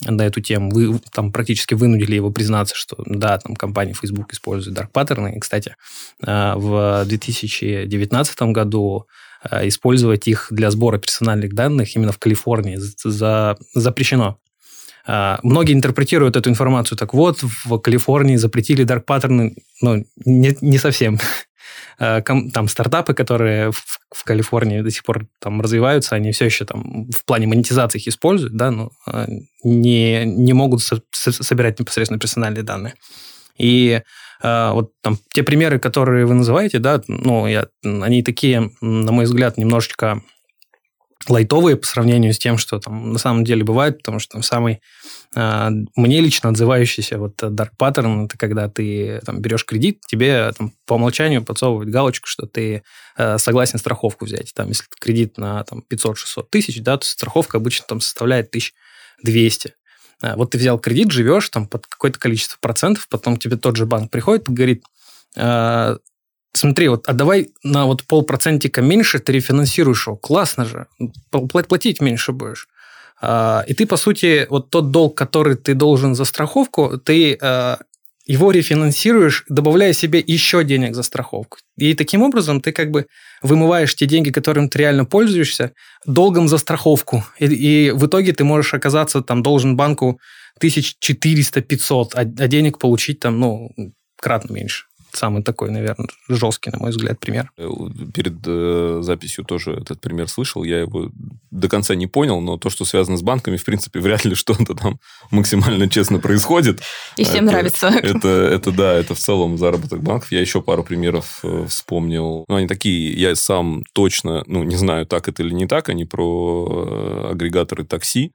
на 0.00 0.22
эту 0.22 0.40
тему. 0.40 0.70
Вы, 0.70 0.98
там 1.12 1.30
практически 1.30 1.74
вынудили 1.74 2.14
его 2.14 2.30
признаться, 2.30 2.74
что 2.74 2.96
да, 3.06 3.38
там 3.38 3.54
компания 3.54 3.92
Facebook 3.92 4.32
использует 4.32 4.76
dark 4.76 4.88
паттерны. 4.92 5.36
И, 5.36 5.40
кстати, 5.40 5.76
а, 6.24 6.56
в 6.56 7.04
2019 7.04 8.42
году 8.52 9.06
использовать 9.50 10.28
их 10.28 10.48
для 10.50 10.70
сбора 10.70 10.98
персональных 10.98 11.54
данных 11.54 11.96
именно 11.96 12.12
в 12.12 12.18
Калифорнии 12.18 12.76
за, 12.76 13.56
запрещено. 13.74 14.38
Э, 15.06 15.38
многие 15.42 15.74
интерпретируют 15.74 16.36
эту 16.36 16.50
информацию 16.50 16.96
так 16.98 17.14
вот, 17.14 17.42
в 17.42 17.78
Калифорнии 17.78 18.36
запретили 18.36 18.84
dark 18.84 19.00
паттерны, 19.00 19.56
но 19.80 19.98
не, 20.24 20.56
не 20.60 20.78
совсем. 20.78 21.18
Э, 21.98 22.22
там 22.22 22.68
стартапы, 22.68 23.12
которые 23.12 23.70
в, 23.70 23.84
в 24.10 24.24
Калифорнии 24.24 24.80
до 24.80 24.90
сих 24.90 25.04
пор 25.04 25.26
там 25.38 25.60
развиваются, 25.60 26.16
они 26.16 26.32
все 26.32 26.46
еще 26.46 26.64
там 26.64 27.10
в 27.10 27.24
плане 27.26 27.46
монетизации 27.46 27.98
их 27.98 28.08
используют, 28.08 28.56
да, 28.56 28.70
но 28.70 28.90
не, 29.62 30.24
не 30.24 30.52
могут 30.54 30.82
со, 30.82 31.02
собирать 31.12 31.78
непосредственно 31.78 32.18
персональные 32.18 32.62
данные. 32.62 32.94
И 33.58 34.00
а, 34.00 34.02
вот 34.42 34.92
там 35.02 35.18
те 35.32 35.42
примеры, 35.42 35.78
которые 35.78 36.26
вы 36.26 36.34
называете, 36.34 36.78
да, 36.78 37.00
ну, 37.06 37.46
я, 37.46 37.66
они 37.84 38.22
такие, 38.22 38.70
на 38.80 39.12
мой 39.12 39.24
взгляд, 39.24 39.56
немножечко 39.56 40.22
лайтовые 41.28 41.76
по 41.76 41.86
сравнению 41.86 42.32
с 42.32 42.38
тем, 42.38 42.58
что 42.58 42.78
там 42.78 43.12
на 43.12 43.18
самом 43.18 43.44
деле 43.44 43.64
бывает, 43.64 43.98
потому 43.98 44.18
что 44.18 44.32
там 44.32 44.42
самый 44.42 44.80
э, 45.34 45.70
мне 45.94 46.20
лично 46.20 46.50
отзывающийся 46.50 47.18
вот 47.18 47.42
dark 47.42 47.70
pattern 47.78 48.24
это 48.24 48.36
когда 48.38 48.68
ты 48.68 49.20
там 49.24 49.40
берешь 49.40 49.64
кредит, 49.64 50.00
тебе 50.06 50.52
там 50.56 50.72
по 50.86 50.94
умолчанию 50.94 51.44
подсовывают 51.44 51.90
галочку, 51.90 52.26
что 52.26 52.46
ты 52.46 52.82
э, 53.16 53.38
согласен 53.38 53.78
страховку 53.78 54.24
взять. 54.24 54.52
Там 54.54 54.68
если 54.68 54.84
кредит 55.00 55.38
на 55.38 55.62
там 55.64 55.84
500-600 55.92 56.46
тысяч, 56.50 56.82
да, 56.82 56.96
то 56.96 57.06
страховка 57.06 57.58
обычно 57.58 57.86
там 57.88 58.00
составляет 58.00 58.48
1200. 58.48 59.74
А, 60.22 60.36
вот 60.36 60.50
ты 60.50 60.58
взял 60.58 60.78
кредит, 60.78 61.10
живешь 61.10 61.48
там 61.48 61.66
под 61.66 61.86
какое-то 61.86 62.18
количество 62.18 62.56
процентов, 62.60 63.08
потом 63.08 63.36
тебе 63.36 63.56
тот 63.56 63.76
же 63.76 63.86
банк 63.86 64.10
приходит 64.10 64.48
и 64.48 64.52
говорит, 64.52 64.84
«А, 65.36 65.96
смотри, 66.52 66.88
вот 66.88 67.08
отдавай 67.08 67.50
на 67.62 67.86
вот 67.86 68.04
полпроцентика 68.04 68.80
меньше, 68.80 69.18
ты 69.18 69.32
рефинансируешь 69.32 70.06
его. 70.06 70.16
Классно 70.16 70.64
же, 70.64 70.86
платить 71.30 72.00
меньше 72.00 72.32
будешь. 72.32 72.68
А, 73.20 73.64
и 73.66 73.74
ты, 73.74 73.86
по 73.86 73.96
сути, 73.96 74.46
вот 74.48 74.70
тот 74.70 74.90
долг, 74.90 75.16
который 75.16 75.56
ты 75.56 75.74
должен 75.74 76.14
за 76.14 76.24
страховку, 76.24 76.98
ты 76.98 77.38
его 78.24 78.52
рефинансируешь, 78.52 79.44
добавляя 79.48 79.92
себе 79.92 80.22
еще 80.24 80.62
денег 80.62 80.94
за 80.94 81.02
страховку. 81.02 81.58
И 81.76 81.94
таким 81.94 82.22
образом 82.22 82.60
ты 82.60 82.70
как 82.70 82.90
бы 82.90 83.06
вымываешь 83.42 83.94
те 83.94 84.06
деньги, 84.06 84.30
которым 84.30 84.68
ты 84.68 84.78
реально 84.78 85.04
пользуешься, 85.04 85.72
долгом 86.06 86.48
за 86.48 86.58
страховку. 86.58 87.24
И, 87.38 87.46
и 87.46 87.90
в 87.90 88.06
итоге 88.06 88.32
ты 88.32 88.44
можешь 88.44 88.74
оказаться 88.74 89.20
там 89.20 89.42
должен 89.42 89.76
банку 89.76 90.20
1400-500, 90.62 92.10
а, 92.14 92.20
а 92.20 92.24
денег 92.24 92.78
получить 92.78 93.20
там, 93.20 93.40
ну, 93.40 93.70
кратно 94.16 94.52
меньше 94.52 94.84
самый 95.12 95.42
такой, 95.42 95.70
наверное, 95.70 96.08
жесткий, 96.28 96.70
на 96.70 96.78
мой 96.78 96.90
взгляд, 96.90 97.20
пример. 97.20 97.50
Э, 97.56 97.68
перед 98.14 98.34
э, 98.46 99.00
записью 99.02 99.44
тоже 99.44 99.72
этот 99.72 100.00
пример 100.00 100.28
слышал. 100.28 100.64
Я 100.64 100.80
его 100.80 101.10
до 101.50 101.68
конца 101.68 101.94
не 101.94 102.06
понял, 102.06 102.40
но 102.40 102.56
то, 102.56 102.70
что 102.70 102.84
связано 102.84 103.16
с 103.16 103.22
банками, 103.22 103.56
в 103.56 103.64
принципе, 103.64 104.00
вряд 104.00 104.24
ли 104.24 104.34
что-то 104.34 104.74
там 104.74 104.98
максимально 105.30 105.88
честно 105.88 106.18
происходит. 106.18 106.80
И 107.16 107.24
всем 107.24 107.44
это, 107.44 107.52
нравится. 107.52 107.88
Это, 107.88 108.28
это, 108.28 108.72
да, 108.72 108.94
это 108.94 109.14
в 109.14 109.18
целом 109.18 109.58
заработок 109.58 110.02
банков. 110.02 110.32
Я 110.32 110.40
еще 110.40 110.62
пару 110.62 110.84
примеров 110.84 111.40
э, 111.42 111.66
вспомнил. 111.68 112.44
Ну, 112.48 112.56
они 112.56 112.66
такие, 112.66 113.12
я 113.12 113.34
сам 113.36 113.84
точно, 113.92 114.44
ну, 114.46 114.62
не 114.62 114.76
знаю, 114.76 115.06
так 115.06 115.28
это 115.28 115.42
или 115.42 115.52
не 115.52 115.66
так, 115.66 115.88
они 115.88 116.04
про 116.04 116.68
э, 116.68 117.30
агрегаторы 117.32 117.84
такси. 117.84 118.32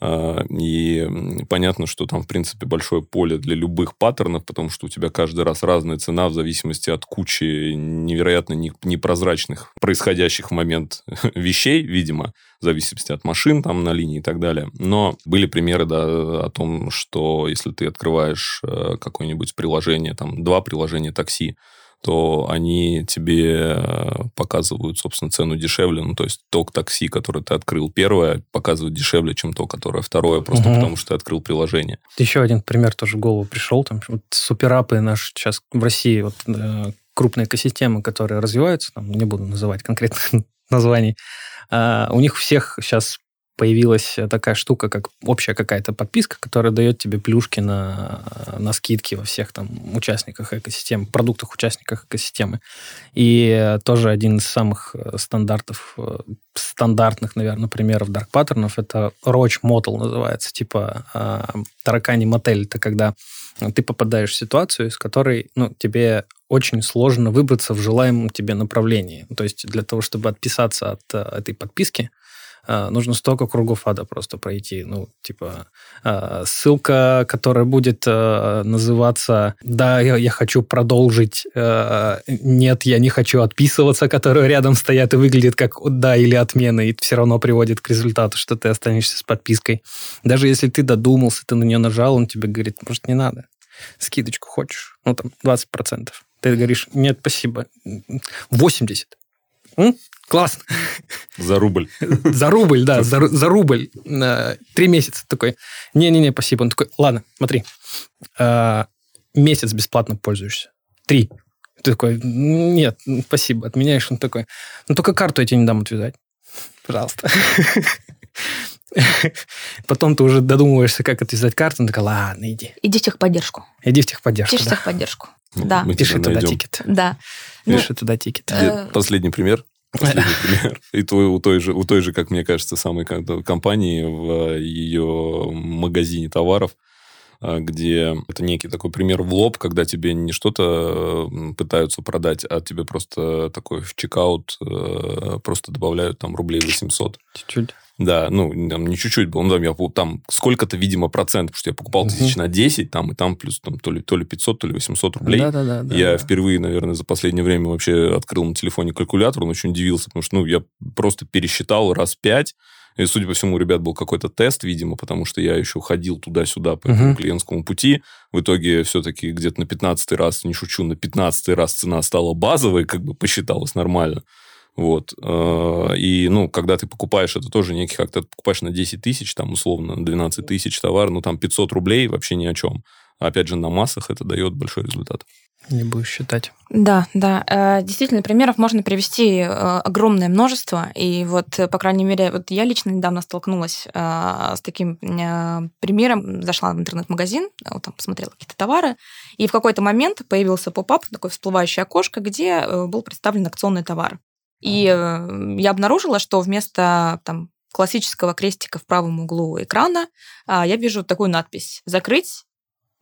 А, 0.00 0.44
и 0.50 1.08
понятно, 1.48 1.86
что 1.86 2.06
там, 2.06 2.22
в 2.22 2.26
принципе, 2.26 2.66
большое 2.66 3.02
поле 3.02 3.38
для 3.38 3.54
любых 3.54 3.96
паттернов, 3.96 4.44
потому 4.44 4.70
что 4.70 4.86
у 4.86 4.88
тебя 4.88 5.08
каждый 5.08 5.44
раз 5.44 5.62
разная 5.62 5.98
цена 5.98 6.28
в 6.28 6.34
зависимости 6.34 6.90
от 6.90 7.04
кучи 7.04 7.72
невероятно 7.74 8.54
непрозрачных 8.54 9.72
происходящих 9.80 10.50
в 10.50 10.54
момент 10.54 11.04
вещей, 11.34 11.82
видимо, 11.82 12.32
в 12.60 12.64
зависимости 12.64 13.12
от 13.12 13.24
машин 13.24 13.62
там 13.62 13.84
на 13.84 13.92
линии 13.92 14.18
и 14.18 14.22
так 14.22 14.40
далее. 14.40 14.70
Но 14.78 15.16
были 15.24 15.46
примеры 15.46 15.86
да, 15.86 16.44
о 16.44 16.50
том, 16.50 16.90
что 16.90 17.48
если 17.48 17.70
ты 17.70 17.86
открываешь 17.86 18.60
э, 18.64 18.96
какое-нибудь 19.00 19.54
приложение, 19.54 20.14
там 20.14 20.42
два 20.42 20.60
приложения 20.60 21.12
такси, 21.12 21.56
то 22.04 22.46
они 22.50 23.02
тебе 23.06 23.82
показывают, 24.36 24.98
собственно, 24.98 25.30
цену 25.30 25.56
дешевле. 25.56 26.02
Ну, 26.02 26.14
то 26.14 26.24
есть 26.24 26.42
ток 26.50 26.70
такси, 26.70 27.08
который 27.08 27.42
ты 27.42 27.54
открыл 27.54 27.90
первое, 27.90 28.42
показывает 28.52 28.92
дешевле, 28.92 29.34
чем 29.34 29.54
то, 29.54 29.66
которое 29.66 30.02
второе, 30.02 30.42
просто 30.42 30.68
угу. 30.68 30.74
потому 30.74 30.96
что 30.96 31.08
ты 31.08 31.14
открыл 31.14 31.40
приложение. 31.40 31.98
Еще 32.18 32.42
один 32.42 32.60
пример 32.60 32.94
тоже 32.94 33.16
в 33.16 33.20
голову 33.20 33.46
пришел. 33.46 33.84
Там 33.84 34.02
вот 34.08 34.20
суперапы 34.28 35.00
наши 35.00 35.28
сейчас 35.28 35.62
в 35.72 35.82
России, 35.82 36.20
вот 36.20 36.34
э, 36.46 36.92
крупные 37.14 37.46
экосистемы, 37.46 38.02
которые 38.02 38.40
развиваются, 38.40 38.92
там, 38.92 39.10
не 39.10 39.24
буду 39.24 39.44
называть 39.44 39.82
конкретных 39.82 40.30
названий, 40.70 41.16
э, 41.70 42.06
у 42.10 42.20
них 42.20 42.36
всех 42.36 42.78
сейчас 42.82 43.18
появилась 43.56 44.16
такая 44.28 44.54
штука, 44.54 44.88
как 44.88 45.08
общая 45.22 45.54
какая-то 45.54 45.92
подписка, 45.92 46.36
которая 46.40 46.72
дает 46.72 46.98
тебе 46.98 47.18
плюшки 47.18 47.60
на, 47.60 48.22
на 48.58 48.72
скидки 48.72 49.14
во 49.14 49.24
всех 49.24 49.52
там 49.52 49.68
участниках 49.96 50.52
экосистемы, 50.52 51.06
продуктах 51.06 51.52
участниках 51.52 52.04
экосистемы. 52.04 52.60
И 53.14 53.78
тоже 53.84 54.10
один 54.10 54.38
из 54.38 54.46
самых 54.46 54.94
э, 54.94 55.16
стандартов, 55.18 55.94
э, 55.98 56.18
стандартных, 56.54 57.36
наверное, 57.36 57.68
примеров 57.68 58.10
dark 58.10 58.26
паттернов 58.32 58.78
это 58.78 59.12
Roach 59.24 59.60
Motel 59.62 59.98
называется, 59.98 60.52
типа 60.52 61.06
э, 61.14 61.58
таракани 61.84 62.24
мотель. 62.24 62.64
Это 62.64 62.78
когда 62.78 63.14
ты 63.74 63.82
попадаешь 63.82 64.32
в 64.32 64.36
ситуацию, 64.36 64.88
из 64.88 64.98
которой 64.98 65.50
ну, 65.54 65.72
тебе 65.78 66.24
очень 66.48 66.82
сложно 66.82 67.30
выбраться 67.30 67.72
в 67.72 67.78
желаемом 67.78 68.30
тебе 68.30 68.54
направлении. 68.54 69.26
То 69.36 69.44
есть 69.44 69.64
для 69.66 69.82
того, 69.82 70.02
чтобы 70.02 70.28
отписаться 70.28 70.90
от 70.90 71.14
этой 71.14 71.54
подписки, 71.54 72.10
а, 72.66 72.90
нужно 72.90 73.14
столько 73.14 73.46
кругов 73.46 73.86
ада 73.86 74.04
просто 74.04 74.38
пройти. 74.38 74.84
Ну, 74.84 75.08
типа, 75.22 75.66
а, 76.02 76.44
ссылка, 76.46 77.26
которая 77.28 77.64
будет 77.64 78.04
а, 78.06 78.62
называться 78.62 79.54
«Да, 79.62 80.00
я, 80.00 80.30
хочу 80.30 80.62
продолжить», 80.62 81.46
«Нет, 81.54 82.82
я 82.84 82.98
не 82.98 83.08
хочу 83.08 83.42
отписываться», 83.42 84.08
которые 84.08 84.48
рядом 84.48 84.74
стоят 84.74 85.14
и 85.14 85.16
выглядит 85.16 85.56
как 85.56 85.74
«Да» 85.84 86.16
или 86.16 86.34
«Отмена», 86.34 86.80
и 86.80 86.94
все 86.98 87.16
равно 87.16 87.38
приводит 87.38 87.80
к 87.80 87.90
результату, 87.90 88.36
что 88.38 88.56
ты 88.56 88.68
останешься 88.68 89.18
с 89.18 89.22
подпиской. 89.22 89.82
Даже 90.24 90.48
если 90.48 90.68
ты 90.68 90.82
додумался, 90.82 91.42
ты 91.46 91.54
на 91.54 91.64
нее 91.64 91.78
нажал, 91.78 92.14
он 92.14 92.26
тебе 92.26 92.48
говорит, 92.48 92.78
может, 92.86 93.08
не 93.08 93.14
надо. 93.14 93.46
Скидочку 93.98 94.48
хочешь? 94.48 94.98
Ну, 95.04 95.14
там, 95.14 95.32
20%. 95.44 96.10
Ты 96.40 96.56
говоришь, 96.56 96.88
нет, 96.94 97.18
спасибо. 97.20 97.66
80. 98.50 99.16
М? 99.76 99.96
Классно. 100.28 100.64
За 101.36 101.58
рубль. 101.58 101.88
За 102.24 102.50
рубль, 102.50 102.84
да, 102.84 103.02
за, 103.02 103.26
за 103.28 103.48
рубль. 103.48 103.90
Три 104.74 104.88
месяца 104.88 105.24
такой. 105.26 105.56
Не-не-не, 105.94 106.30
спасибо. 106.30 106.62
Он 106.62 106.70
такой, 106.70 106.90
ладно, 106.96 107.24
смотри. 107.36 107.64
А, 108.38 108.86
месяц 109.34 109.72
бесплатно 109.72 110.16
пользуешься. 110.16 110.70
Три. 111.06 111.30
Ты 111.82 111.90
такой, 111.90 112.20
нет, 112.22 112.98
спасибо, 113.26 113.66
отменяешь. 113.66 114.10
Он 114.10 114.16
такой, 114.16 114.46
ну 114.88 114.94
только 114.94 115.12
карту 115.12 115.42
я 115.42 115.46
тебе 115.46 115.60
не 115.60 115.66
дам 115.66 115.80
отвязать. 115.82 116.14
Пожалуйста. 116.86 117.28
Потом 119.86 120.16
ты 120.16 120.22
уже 120.22 120.40
додумываешься, 120.40 121.02
как 121.02 121.22
отвязать 121.22 121.54
карту. 121.54 121.82
Он 121.82 121.88
такой, 121.88 122.02
ладно, 122.02 122.52
иди. 122.52 122.74
Иди 122.82 122.98
в 122.98 123.02
техподдержку. 123.02 123.64
Иди 123.82 124.02
в 124.02 124.06
техподдержку, 124.06 124.56
Пиши 124.56 124.68
да. 124.68 124.70
в 124.70 124.78
техподдержку. 124.78 125.28
Да. 125.56 125.84
Мы 125.84 125.94
Пиши 125.94 126.18
туда 126.18 126.40
ticket. 126.40 126.82
Да. 126.84 127.16
Пиши 127.64 127.86
ну, 127.90 127.94
туда 127.94 128.16
ticket. 128.16 128.50
Э, 128.52 128.88
последний 128.92 129.30
пример. 129.30 129.64
Последний 129.92 130.34
пример. 130.42 130.80
И 130.92 131.02
твой, 131.02 131.26
у, 131.26 131.38
той 131.38 131.60
же, 131.60 131.72
у 131.72 131.84
той 131.84 132.00
же, 132.00 132.12
как 132.12 132.30
мне 132.30 132.44
кажется, 132.44 132.76
самой 132.76 133.04
компании 133.04 134.02
в 134.02 134.58
ее 134.58 135.50
магазине 135.52 136.28
товаров, 136.28 136.72
а, 137.40 137.60
где 137.60 138.16
это 138.26 138.42
некий 138.42 138.68
такой 138.68 138.90
пример 138.90 139.22
в 139.22 139.32
лоб, 139.32 139.58
когда 139.58 139.84
тебе 139.84 140.14
не 140.14 140.32
что-то 140.32 141.30
пытаются 141.56 142.02
продать, 142.02 142.44
а 142.48 142.60
тебе 142.60 142.84
просто 142.84 143.50
такой 143.50 143.82
в 143.82 143.94
checkout 143.94 144.56
э, 144.60 145.38
просто 145.44 145.70
добавляют 145.70 146.18
там 146.18 146.34
рублей 146.34 146.60
800. 146.60 147.18
Чуть-чуть. 147.34 147.70
Да, 147.96 148.28
ну, 148.28 148.50
там 148.68 148.88
не 148.88 148.96
чуть-чуть 148.96 149.28
было, 149.28 149.42
ну, 149.42 149.50
там, 149.50 149.62
я, 149.62 149.74
там 149.94 150.22
сколько-то, 150.28 150.76
видимо, 150.76 151.08
процентов, 151.08 151.52
потому 151.52 151.60
что 151.60 151.70
я 151.70 151.74
покупал 151.74 152.06
тысяч 152.08 152.34
на 152.34 152.48
10, 152.48 152.90
там, 152.90 153.12
и 153.12 153.14
там 153.14 153.36
плюс 153.36 153.60
там, 153.60 153.78
то, 153.78 153.92
ли, 153.92 154.00
то 154.00 154.16
ли 154.16 154.24
500, 154.24 154.58
то 154.58 154.66
ли 154.66 154.72
800 154.72 155.16
рублей. 155.18 155.40
Да, 155.40 155.52
да, 155.52 155.82
да. 155.84 155.94
Я 155.94 156.12
да. 156.12 156.18
впервые, 156.18 156.58
наверное, 156.58 156.94
за 156.94 157.04
последнее 157.04 157.44
время 157.44 157.68
вообще 157.68 158.12
открыл 158.16 158.44
на 158.44 158.54
телефоне 158.54 158.92
калькулятор, 158.92 159.44
он 159.44 159.50
очень 159.50 159.70
удивился, 159.70 160.06
потому 160.06 160.22
что, 160.22 160.36
ну, 160.36 160.44
я 160.44 160.64
просто 160.96 161.24
пересчитал 161.24 161.92
раз 161.92 162.16
пять, 162.16 162.54
и, 162.96 163.06
судя 163.06 163.26
по 163.26 163.34
всему, 163.34 163.56
у 163.56 163.58
ребят 163.58 163.80
был 163.80 163.92
какой-то 163.92 164.28
тест, 164.28 164.62
видимо, 164.62 164.96
потому 164.96 165.24
что 165.24 165.40
я 165.40 165.56
еще 165.56 165.80
ходил 165.80 166.18
туда-сюда 166.18 166.76
по 166.76 166.88
этому 166.88 167.12
uh-huh. 167.12 167.16
клиентскому 167.16 167.64
пути. 167.64 168.02
В 168.30 168.40
итоге 168.40 168.84
все-таки 168.84 169.32
где-то 169.32 169.60
на 169.60 169.66
15 169.66 170.12
раз, 170.12 170.44
не 170.44 170.52
шучу, 170.52 170.84
на 170.84 170.94
15 170.94 171.48
раз 171.56 171.74
цена 171.74 172.02
стала 172.02 172.34
базовой, 172.34 172.84
как 172.84 173.02
бы 173.02 173.14
посчиталась 173.14 173.74
нормально. 173.74 174.22
Вот. 174.76 175.14
Э, 175.22 175.96
и, 175.96 176.28
ну, 176.28 176.48
когда 176.48 176.76
ты 176.76 176.86
покупаешь, 176.86 177.36
это 177.36 177.48
тоже 177.48 177.74
некий 177.74 177.96
как-то 177.96 178.22
покупаешь 178.22 178.62
на 178.62 178.70
10 178.70 179.00
тысяч, 179.00 179.34
там, 179.34 179.52
условно, 179.52 180.04
12 180.04 180.46
тысяч 180.46 180.80
товар, 180.80 181.10
ну, 181.10 181.20
там 181.20 181.38
500 181.38 181.72
рублей 181.72 182.08
вообще 182.08 182.34
ни 182.34 182.46
о 182.46 182.54
чем. 182.54 182.82
Опять 183.20 183.46
же, 183.46 183.56
на 183.56 183.70
массах 183.70 184.10
это 184.10 184.24
дает 184.24 184.54
большой 184.54 184.84
результат. 184.84 185.24
Не 185.70 185.84
будешь 185.84 186.10
считать. 186.10 186.52
Да, 186.70 187.06
да. 187.14 187.44
Э, 187.46 187.82
действительно, 187.82 188.20
примеров 188.20 188.58
можно 188.58 188.82
привести 188.82 189.38
э, 189.38 189.46
огромное 189.46 190.28
множество. 190.28 190.90
И 190.96 191.24
вот, 191.24 191.46
по 191.56 191.78
крайней 191.78 192.04
мере, 192.04 192.32
вот 192.32 192.50
я 192.50 192.64
лично 192.64 192.90
недавно 192.90 193.22
столкнулась 193.22 193.86
с 193.94 194.60
таким 194.62 194.96
примером. 195.78 196.42
Зашла 196.42 196.74
в 196.74 196.78
интернет-магазин, 196.78 197.48
там 197.64 197.94
посмотрела 197.96 198.30
какие-то 198.30 198.56
товары, 198.56 198.96
и 199.36 199.46
в 199.46 199.52
какой-то 199.52 199.82
момент 199.82 200.22
появился 200.28 200.72
поп-ап, 200.72 201.06
такое 201.06 201.30
всплывающее 201.30 201.84
окошко, 201.84 202.20
где 202.20 202.86
был 202.86 203.02
представлен 203.02 203.46
акционный 203.46 203.84
товар. 203.84 204.18
И 204.64 204.86
э, 204.86 205.56
я 205.58 205.70
обнаружила, 205.70 206.18
что 206.18 206.40
вместо 206.40 207.20
там, 207.24 207.50
классического 207.70 208.32
крестика 208.32 208.78
в 208.78 208.86
правом 208.86 209.20
углу 209.20 209.62
экрана 209.62 210.08
а, 210.46 210.66
я 210.66 210.76
вижу 210.76 211.04
такую 211.04 211.28
надпись 211.28 211.82
«Закрыть», 211.84 212.44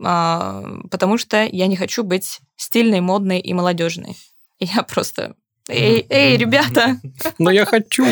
а, 0.02 0.64
потому 0.90 1.18
что 1.18 1.44
я 1.44 1.68
не 1.68 1.76
хочу 1.76 2.02
быть 2.02 2.40
стильной, 2.56 3.00
модной 3.00 3.38
и 3.38 3.54
молодежной. 3.54 4.16
И 4.58 4.64
я 4.64 4.82
просто 4.82 5.36
Эй, 5.68 6.04
эй, 6.10 6.36
ребята! 6.36 7.00
Но 7.38 7.52
я 7.52 7.64
хочу! 7.64 8.04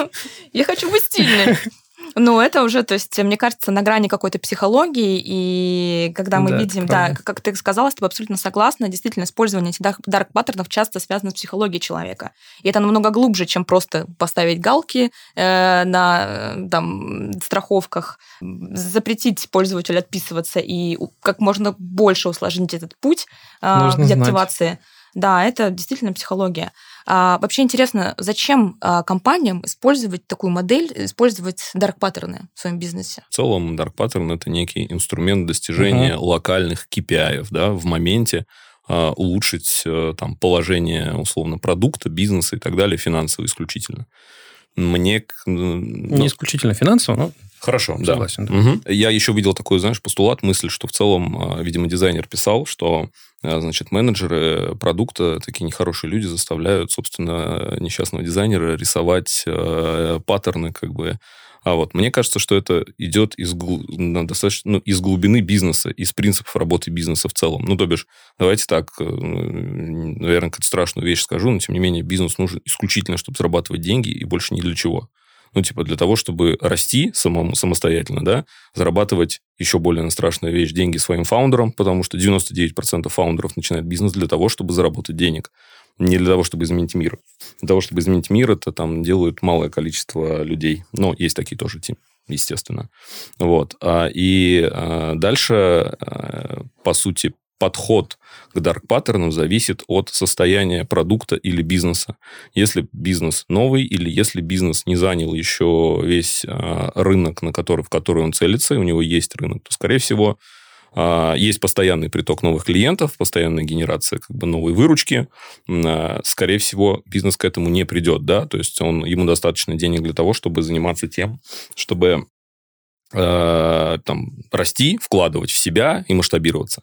Я 0.54 0.64
хочу 0.64 0.90
быть 0.90 1.04
стильной. 1.04 1.58
Ну, 2.14 2.40
это 2.40 2.62
уже, 2.62 2.82
то 2.82 2.94
есть, 2.94 3.18
мне 3.18 3.36
кажется, 3.36 3.70
на 3.70 3.82
грани 3.82 4.08
какой-то 4.08 4.38
психологии, 4.38 5.20
и 5.24 6.12
когда 6.14 6.40
мы 6.40 6.50
да, 6.50 6.56
видим, 6.58 6.86
да, 6.86 7.14
как 7.14 7.40
ты 7.40 7.54
сказала, 7.54 7.90
с 7.90 7.94
тобой 7.94 8.08
абсолютно 8.08 8.36
согласна, 8.36 8.88
действительно, 8.88 9.24
использование 9.24 9.70
этих 9.70 9.80
дарк-паттернов 10.06 10.68
часто 10.68 11.00
связано 11.00 11.30
с 11.30 11.34
психологией 11.34 11.80
человека. 11.80 12.32
И 12.62 12.68
это 12.68 12.80
намного 12.80 13.10
глубже, 13.10 13.46
чем 13.46 13.64
просто 13.64 14.06
поставить 14.18 14.60
галки 14.60 15.10
э, 15.34 15.84
на 15.84 16.68
там, 16.70 17.32
страховках, 17.40 18.18
запретить 18.40 19.48
пользователю 19.50 19.98
отписываться 19.98 20.60
и 20.60 20.96
как 21.20 21.40
можно 21.40 21.74
больше 21.78 22.28
усложнить 22.28 22.74
этот 22.74 22.96
путь 22.96 23.26
э, 23.62 23.90
деактивации. 23.98 24.66
Знать. 24.66 24.78
Да, 25.14 25.44
это 25.44 25.70
действительно 25.70 26.12
психология. 26.12 26.72
А, 27.06 27.38
вообще 27.38 27.62
интересно, 27.62 28.14
зачем 28.18 28.76
а, 28.80 29.02
компаниям 29.02 29.64
использовать 29.64 30.26
такую 30.26 30.50
модель, 30.50 30.90
использовать 30.96 31.70
dark 31.76 31.98
паттерны 32.00 32.48
в 32.54 32.60
своем 32.60 32.78
бизнесе? 32.78 33.24
В 33.30 33.34
целом, 33.34 33.76
dark 33.76 33.92
паттерн 33.92 34.32
это 34.32 34.50
некий 34.50 34.90
инструмент 34.90 35.46
достижения 35.46 36.14
uh-huh. 36.14 36.24
локальных 36.24 36.88
KPI, 36.90 37.46
да, 37.50 37.70
в 37.70 37.84
моменте 37.84 38.46
а, 38.88 39.12
улучшить 39.12 39.84
а, 39.86 40.14
там 40.14 40.36
положение 40.36 41.14
условно 41.14 41.58
продукта, 41.58 42.08
бизнеса 42.08 42.56
и 42.56 42.58
так 42.58 42.76
далее 42.76 42.98
финансово 42.98 43.46
исключительно. 43.46 44.06
Мне 44.76 45.24
ну, 45.46 45.76
не 45.76 46.26
исключительно 46.26 46.74
финансово, 46.74 47.16
но 47.16 47.32
Хорошо, 47.64 47.96
Согласен, 48.04 48.46
да. 48.46 48.52
да. 48.52 48.58
Угу. 48.60 48.80
Я 48.86 49.10
еще 49.10 49.32
видел 49.32 49.54
такой, 49.54 49.78
знаешь, 49.78 50.02
постулат, 50.02 50.42
мысль, 50.42 50.68
что 50.68 50.86
в 50.86 50.92
целом, 50.92 51.62
видимо, 51.62 51.86
дизайнер 51.86 52.26
писал, 52.26 52.66
что 52.66 53.08
а, 53.44 53.60
значит, 53.60 53.92
менеджеры 53.92 54.74
продукта, 54.76 55.38
такие 55.44 55.64
нехорошие 55.64 56.10
люди, 56.10 56.24
заставляют, 56.24 56.90
собственно, 56.90 57.76
несчастного 57.78 58.24
дизайнера 58.24 58.76
рисовать 58.76 59.44
э, 59.46 60.20
паттерны, 60.26 60.72
как 60.72 60.94
бы. 60.94 61.18
А 61.62 61.74
вот 61.74 61.94
мне 61.94 62.10
кажется, 62.10 62.38
что 62.38 62.56
это 62.56 62.84
идет 62.98 63.34
из, 63.36 63.54
достаточно, 63.54 64.72
ну, 64.72 64.78
из 64.78 65.00
глубины 65.00 65.40
бизнеса, 65.40 65.90
из 65.90 66.12
принципов 66.12 66.56
работы 66.56 66.90
бизнеса 66.90 67.28
в 67.28 67.34
целом. 67.34 67.64
Ну, 67.66 67.76
то 67.76 67.86
бишь, 67.86 68.06
давайте 68.38 68.64
так, 68.66 68.90
э, 68.98 69.04
наверное, 69.04 70.50
какую-то 70.50 70.66
страшную 70.66 71.06
вещь 71.06 71.22
скажу, 71.22 71.50
но, 71.50 71.58
тем 71.58 71.74
не 71.74 71.80
менее, 71.80 72.02
бизнес 72.02 72.38
нужен 72.38 72.62
исключительно, 72.64 73.18
чтобы 73.18 73.36
зарабатывать 73.36 73.82
деньги 73.82 74.08
и 74.08 74.24
больше 74.24 74.54
ни 74.54 74.60
для 74.60 74.74
чего 74.74 75.10
ну, 75.54 75.62
типа, 75.62 75.84
для 75.84 75.96
того, 75.96 76.16
чтобы 76.16 76.58
расти 76.60 77.10
самому, 77.14 77.54
самостоятельно, 77.54 78.24
да, 78.24 78.44
зарабатывать 78.74 79.40
еще 79.58 79.78
более 79.78 80.10
страшная 80.10 80.50
вещь, 80.50 80.72
деньги 80.72 80.96
своим 80.96 81.24
фаундерам, 81.24 81.72
потому 81.72 82.02
что 82.02 82.18
99% 82.18 83.08
фаундеров 83.08 83.56
начинают 83.56 83.86
бизнес 83.86 84.12
для 84.12 84.26
того, 84.26 84.48
чтобы 84.48 84.72
заработать 84.72 85.16
денег. 85.16 85.50
Не 85.98 86.18
для 86.18 86.26
того, 86.26 86.42
чтобы 86.42 86.64
изменить 86.64 86.94
мир. 86.94 87.18
Для 87.60 87.68
того, 87.68 87.80
чтобы 87.80 88.00
изменить 88.00 88.28
мир, 88.28 88.50
это 88.50 88.72
там 88.72 89.04
делают 89.04 89.42
малое 89.42 89.70
количество 89.70 90.42
людей. 90.42 90.82
Но 90.92 91.14
есть 91.16 91.36
такие 91.36 91.56
тоже 91.56 91.80
естественно. 92.26 92.88
Вот. 93.38 93.76
А, 93.80 94.08
и 94.12 94.68
а, 94.70 95.14
дальше, 95.14 95.54
а, 95.54 96.64
по 96.82 96.94
сути, 96.94 97.34
подход 97.58 98.18
к 98.52 98.60
дарк 98.60 98.86
паттернам 98.86 99.32
зависит 99.32 99.82
от 99.86 100.08
состояния 100.10 100.84
продукта 100.84 101.36
или 101.36 101.62
бизнеса. 101.62 102.16
Если 102.54 102.86
бизнес 102.92 103.44
новый 103.48 103.84
или 103.84 104.10
если 104.10 104.40
бизнес 104.40 104.86
не 104.86 104.96
занял 104.96 105.34
еще 105.34 106.00
весь 106.02 106.44
а, 106.46 106.90
рынок, 106.94 107.42
на 107.42 107.52
который, 107.52 107.84
в 107.84 107.88
который 107.88 108.22
он 108.22 108.32
целится, 108.32 108.74
и 108.74 108.78
у 108.78 108.82
него 108.82 109.02
есть 109.02 109.34
рынок, 109.36 109.62
то, 109.64 109.72
скорее 109.72 109.98
всего, 109.98 110.38
а, 110.94 111.34
есть 111.34 111.60
постоянный 111.60 112.08
приток 112.08 112.42
новых 112.42 112.64
клиентов, 112.64 113.16
постоянная 113.16 113.64
генерация 113.64 114.20
как 114.20 114.34
бы 114.34 114.46
новой 114.46 114.72
выручки. 114.72 115.28
А, 115.68 116.20
скорее 116.24 116.58
всего, 116.58 117.02
бизнес 117.06 117.36
к 117.36 117.44
этому 117.44 117.68
не 117.68 117.84
придет, 117.84 118.24
да, 118.24 118.46
то 118.46 118.56
есть 118.56 118.80
он, 118.80 119.04
ему 119.04 119.24
достаточно 119.24 119.74
денег 119.74 120.02
для 120.02 120.12
того, 120.12 120.32
чтобы 120.32 120.62
заниматься 120.62 121.08
тем, 121.08 121.40
чтобы 121.74 122.26
э, 123.12 123.98
там, 124.04 124.30
расти, 124.50 124.98
вкладывать 125.00 125.50
в 125.50 125.58
себя 125.58 126.04
и 126.08 126.14
масштабироваться. 126.14 126.82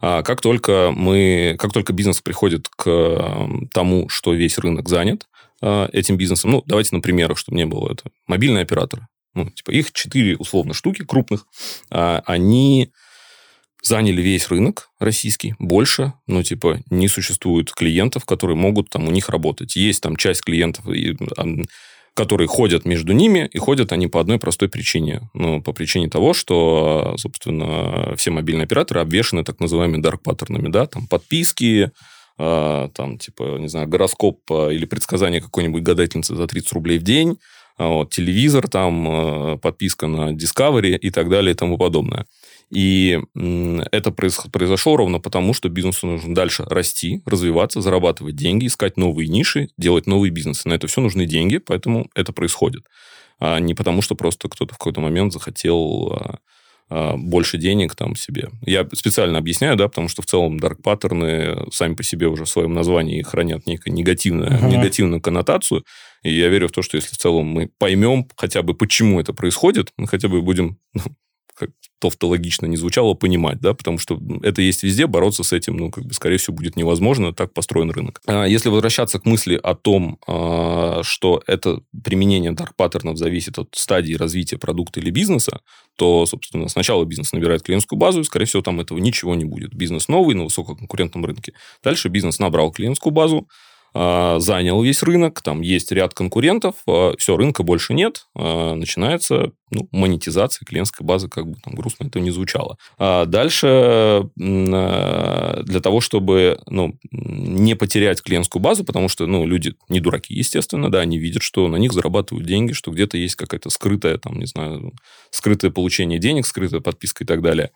А 0.00 0.22
как 0.22 0.40
только 0.40 0.92
мы, 0.94 1.56
как 1.58 1.72
только 1.72 1.92
бизнес 1.92 2.20
приходит 2.20 2.68
к 2.68 3.68
тому, 3.72 4.08
что 4.08 4.32
весь 4.32 4.58
рынок 4.58 4.88
занят 4.88 5.26
этим 5.60 6.16
бизнесом, 6.16 6.52
ну, 6.52 6.62
давайте 6.66 6.96
на 6.96 7.02
примерах, 7.02 7.36
чтобы 7.38 7.56
не 7.56 7.66
было 7.66 7.92
это, 7.92 8.04
мобильные 8.26 8.62
операторы, 8.62 9.06
ну, 9.34 9.50
типа 9.50 9.70
их 9.70 9.92
четыре 9.92 10.36
условно 10.36 10.72
штуки 10.74 11.04
крупных, 11.04 11.46
они 11.90 12.90
заняли 13.82 14.20
весь 14.20 14.48
рынок 14.48 14.90
российский, 14.98 15.54
больше, 15.58 16.12
ну, 16.26 16.42
типа, 16.42 16.80
не 16.90 17.08
существует 17.08 17.72
клиентов, 17.72 18.26
которые 18.26 18.56
могут 18.56 18.90
там 18.90 19.08
у 19.08 19.10
них 19.10 19.30
работать. 19.30 19.74
Есть 19.74 20.02
там 20.02 20.16
часть 20.16 20.42
клиентов, 20.42 20.84
которые 22.20 22.48
ходят 22.48 22.84
между 22.84 23.14
ними, 23.14 23.48
и 23.50 23.56
ходят 23.56 23.92
они 23.92 24.06
по 24.06 24.20
одной 24.20 24.38
простой 24.38 24.68
причине. 24.68 25.22
Ну, 25.32 25.62
по 25.62 25.72
причине 25.72 26.10
того, 26.10 26.34
что, 26.34 27.14
собственно, 27.16 28.14
все 28.16 28.30
мобильные 28.30 28.64
операторы 28.64 29.00
обвешаны 29.00 29.42
так 29.42 29.58
называемыми 29.58 30.02
дарк-паттернами, 30.02 30.68
да, 30.68 30.84
там 30.84 31.06
подписки, 31.06 31.92
а, 32.38 32.88
там, 32.94 33.16
типа, 33.16 33.56
не 33.58 33.68
знаю, 33.68 33.88
гороскоп 33.88 34.38
а, 34.50 34.68
или 34.68 34.84
предсказание 34.84 35.40
какой-нибудь 35.40 35.82
гадательницы 35.82 36.36
за 36.36 36.46
30 36.46 36.72
рублей 36.72 36.98
в 36.98 37.02
день, 37.02 37.38
а, 37.78 37.88
вот, 37.88 38.10
телевизор, 38.10 38.68
там, 38.68 39.58
подписка 39.58 40.06
на 40.06 40.32
Discovery 40.32 40.98
и 40.98 41.10
так 41.10 41.30
далее 41.30 41.52
и 41.52 41.56
тому 41.56 41.78
подобное. 41.78 42.26
И 42.70 43.20
это 43.34 44.12
произошло 44.12 44.96
ровно 44.96 45.18
потому, 45.18 45.54
что 45.54 45.68
бизнесу 45.68 46.06
нужно 46.06 46.34
дальше 46.34 46.64
расти, 46.64 47.20
развиваться, 47.26 47.80
зарабатывать 47.80 48.36
деньги, 48.36 48.66
искать 48.66 48.96
новые 48.96 49.28
ниши, 49.28 49.70
делать 49.76 50.06
новые 50.06 50.30
бизнесы. 50.30 50.68
На 50.68 50.74
это 50.74 50.86
все 50.86 51.00
нужны 51.00 51.26
деньги, 51.26 51.58
поэтому 51.58 52.08
это 52.14 52.32
происходит. 52.32 52.84
А 53.40 53.58
не 53.58 53.74
потому, 53.74 54.02
что 54.02 54.14
просто 54.14 54.48
кто-то 54.48 54.74
в 54.74 54.78
какой-то 54.78 55.00
момент 55.00 55.32
захотел 55.32 56.12
а, 56.12 56.38
а, 56.90 57.16
больше 57.16 57.58
денег 57.58 57.96
там 57.96 58.14
себе. 58.14 58.50
Я 58.64 58.86
специально 58.92 59.38
объясняю, 59.38 59.76
да, 59.76 59.88
потому 59.88 60.08
что 60.08 60.22
в 60.22 60.26
целом 60.26 60.58
dark 60.58 60.82
паттерны 60.82 61.66
сами 61.72 61.94
по 61.94 62.02
себе 62.02 62.28
уже 62.28 62.44
в 62.44 62.48
своем 62.48 62.74
названии 62.74 63.22
хранят 63.22 63.66
некую 63.66 63.94
негативную, 63.94 64.50
uh-huh. 64.50 64.68
негативную 64.68 65.20
коннотацию. 65.20 65.84
И 66.22 66.32
я 66.32 66.48
верю 66.48 66.68
в 66.68 66.72
то, 66.72 66.82
что 66.82 66.96
если 66.96 67.14
в 67.14 67.18
целом 67.18 67.46
мы 67.46 67.70
поймем 67.78 68.28
хотя 68.36 68.62
бы, 68.62 68.74
почему 68.74 69.18
это 69.18 69.32
происходит, 69.32 69.92
мы 69.96 70.06
хотя 70.06 70.28
бы 70.28 70.42
будем 70.42 70.78
ну, 70.94 71.02
как 71.54 71.70
тавтологично 72.00 72.66
не 72.66 72.76
звучало, 72.76 73.14
понимать, 73.14 73.60
да, 73.60 73.74
потому 73.74 73.98
что 73.98 74.18
это 74.42 74.62
есть 74.62 74.82
везде, 74.82 75.06
бороться 75.06 75.44
с 75.44 75.52
этим, 75.52 75.76
ну, 75.76 75.90
как 75.90 76.04
бы, 76.04 76.14
скорее 76.14 76.38
всего, 76.38 76.56
будет 76.56 76.76
невозможно, 76.76 77.32
так 77.32 77.52
построен 77.52 77.90
рынок. 77.90 78.20
А 78.26 78.44
если 78.44 78.70
возвращаться 78.70 79.20
к 79.20 79.26
мысли 79.26 79.60
о 79.62 79.74
том, 79.74 80.18
а, 80.26 81.02
что 81.04 81.42
это 81.46 81.82
применение 82.02 82.52
дарк-паттернов 82.52 83.18
зависит 83.18 83.58
от 83.58 83.68
стадии 83.74 84.14
развития 84.14 84.58
продукта 84.58 85.00
или 85.00 85.10
бизнеса, 85.10 85.60
то, 85.96 86.24
собственно, 86.26 86.68
сначала 86.68 87.04
бизнес 87.04 87.32
набирает 87.32 87.62
клиентскую 87.62 87.98
базу, 87.98 88.20
и, 88.20 88.24
скорее 88.24 88.46
всего, 88.46 88.62
там 88.62 88.80
этого 88.80 88.98
ничего 88.98 89.34
не 89.34 89.44
будет. 89.44 89.74
Бизнес 89.74 90.08
новый 90.08 90.34
на 90.34 90.44
высококонкурентном 90.44 91.26
рынке. 91.26 91.52
Дальше 91.84 92.08
бизнес 92.08 92.38
набрал 92.38 92.72
клиентскую 92.72 93.12
базу, 93.12 93.46
занял 93.92 94.82
весь 94.82 95.02
рынок, 95.02 95.42
там 95.42 95.60
есть 95.62 95.90
ряд 95.92 96.14
конкурентов, 96.14 96.76
а, 96.86 97.14
все, 97.18 97.36
рынка 97.36 97.62
больше 97.62 97.94
нет, 97.94 98.26
а, 98.34 98.74
начинается 98.74 99.52
ну, 99.70 99.88
монетизация 99.92 100.64
клиентской 100.64 101.06
базы, 101.06 101.28
как 101.28 101.46
бы 101.46 101.56
там 101.62 101.74
грустно 101.74 102.06
это 102.06 102.20
не 102.20 102.30
звучало. 102.30 102.76
А 102.98 103.24
дальше 103.24 104.28
для 104.36 105.80
того, 105.80 106.00
чтобы 106.00 106.60
ну, 106.66 106.98
не 107.10 107.74
потерять 107.76 108.22
клиентскую 108.22 108.62
базу, 108.62 108.84
потому 108.84 109.08
что 109.08 109.26
ну, 109.26 109.46
люди 109.46 109.74
не 109.88 110.00
дураки, 110.00 110.34
естественно, 110.34 110.90
да, 110.90 111.00
они 111.00 111.18
видят, 111.18 111.42
что 111.42 111.68
на 111.68 111.76
них 111.76 111.92
зарабатывают 111.92 112.46
деньги, 112.46 112.72
что 112.72 112.90
где-то 112.90 113.16
есть 113.16 113.36
какая-то 113.36 113.70
скрытая, 113.70 114.18
там, 114.18 114.38
не 114.38 114.46
знаю, 114.46 114.92
скрытое 115.30 115.70
получение 115.70 116.18
денег, 116.18 116.46
скрытая 116.46 116.80
подписка 116.80 117.24
и 117.24 117.26
так 117.26 117.42
далее. 117.42 117.70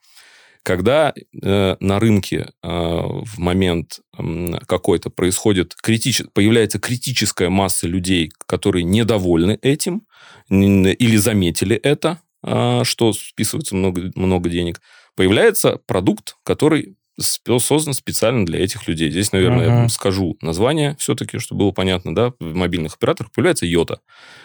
Когда 0.64 1.12
э, 1.14 1.76
на 1.78 2.00
рынке 2.00 2.48
э, 2.62 2.66
в 2.68 3.38
момент 3.38 4.00
э, 4.18 4.54
какой-то 4.66 5.10
происходит 5.10 5.74
критич... 5.74 6.22
появляется 6.32 6.80
критическая 6.80 7.50
масса 7.50 7.86
людей, 7.86 8.32
которые 8.46 8.82
недовольны 8.82 9.58
этим 9.60 10.06
или 10.48 11.16
заметили 11.16 11.76
это, 11.76 12.20
э, 12.42 12.80
что 12.84 13.12
списывается 13.12 13.76
много, 13.76 14.10
много 14.14 14.48
денег, 14.48 14.80
появляется 15.16 15.78
продукт, 15.86 16.36
который 16.44 16.96
создан 17.18 17.94
специально 17.94 18.44
для 18.44 18.62
этих 18.62 18.88
людей. 18.88 19.10
Здесь, 19.10 19.32
наверное, 19.32 19.66
uh-huh. 19.66 19.82
я 19.82 19.88
скажу 19.88 20.36
название 20.40 20.96
все-таки, 20.98 21.38
чтобы 21.38 21.60
было 21.60 21.70
понятно, 21.70 22.14
да, 22.14 22.32
в 22.40 22.54
мобильных 22.54 22.94
операторах 22.94 23.30
появляется 23.32 23.66
Йота, 23.66 24.00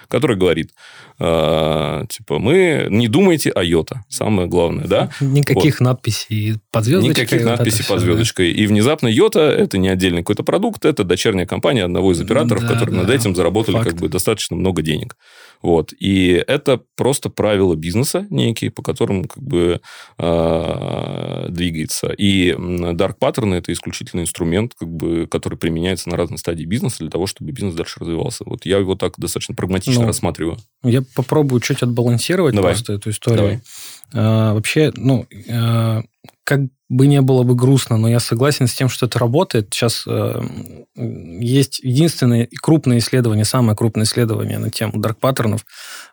который 0.07 0.37
говорит, 0.37 0.71
э, 1.19 2.05
типа, 2.09 2.39
мы 2.39 2.87
не 2.89 3.07
думайте 3.07 3.49
о 3.51 3.63
Йота, 3.63 4.03
самое 4.07 4.47
главное, 4.47 4.85
да? 4.85 5.09
Никаких 5.19 5.79
вот. 5.79 5.85
надписей 5.85 6.59
под 6.71 6.85
звездочкой. 6.85 7.23
Никаких 7.23 7.41
вот 7.41 7.57
надписей 7.57 7.85
под 7.85 7.99
звездочкой. 7.99 8.53
Да. 8.53 8.61
И 8.61 8.67
внезапно 8.67 9.07
Йота 9.07 9.41
это 9.41 9.77
не 9.77 9.89
отдельный 9.89 10.21
какой-то 10.21 10.43
продукт, 10.43 10.85
это 10.85 11.03
дочерняя 11.03 11.47
компания 11.47 11.83
одного 11.83 12.11
из 12.11 12.21
операторов, 12.21 12.63
да, 12.63 12.67
которые 12.67 12.95
да. 12.95 13.01
над 13.01 13.09
этим 13.09 13.35
заработали 13.35 13.77
Факт. 13.77 13.89
как 13.89 13.99
бы 13.99 14.09
достаточно 14.09 14.55
много 14.55 14.81
денег. 14.81 15.17
Вот. 15.61 15.93
И 15.99 16.43
это 16.47 16.81
просто 16.95 17.29
правила 17.29 17.75
бизнеса 17.75 18.25
некие, 18.29 18.71
по 18.71 18.81
которым 18.81 19.25
как 19.25 19.43
бы 19.43 19.81
э, 20.17 21.45
двигается. 21.49 22.07
И 22.17 22.51
dark 22.51 23.15
паттерны 23.19 23.55
это 23.55 23.73
исключительно 23.73 24.21
инструмент, 24.21 24.73
как 24.79 24.89
бы, 24.89 25.27
который 25.27 25.57
применяется 25.57 26.09
на 26.09 26.17
разной 26.17 26.37
стадии 26.37 26.65
бизнеса 26.65 26.97
для 26.99 27.09
того, 27.09 27.27
чтобы 27.27 27.51
бизнес 27.51 27.73
дальше 27.73 27.99
развивался. 27.99 28.43
Вот 28.45 28.65
я 28.65 28.77
его 28.77 28.95
так 28.95 29.15
достаточно 29.17 29.55
прагматично 29.55 30.01
ну, 30.01 30.07
рассматриваю. 30.07 30.57
Я 30.83 31.03
попробую 31.15 31.59
чуть 31.61 31.83
отбалансировать 31.83 32.55
Давай. 32.55 32.73
просто 32.73 32.93
эту 32.93 33.09
историю. 33.09 33.39
Давай. 33.39 33.61
А, 34.13 34.53
вообще, 34.53 34.91
ну, 34.95 35.25
а, 35.51 36.03
как 36.43 36.61
бы 36.89 37.05
не 37.05 37.21
было 37.21 37.43
бы 37.43 37.53
грустно, 37.53 37.97
но 37.97 38.09
я 38.09 38.19
согласен 38.19 38.65
с 38.65 38.73
тем, 38.73 38.89
что 38.89 39.05
это 39.05 39.19
работает. 39.19 39.71
Сейчас 39.71 40.05
э, 40.07 40.41
есть 40.95 41.79
единственное 41.83 42.49
крупное 42.59 42.97
исследование, 42.97 43.45
самое 43.45 43.77
крупное 43.77 44.05
исследование 44.05 44.57
на 44.57 44.71
тему 44.71 44.93
дарк-паттернов. 44.99 45.63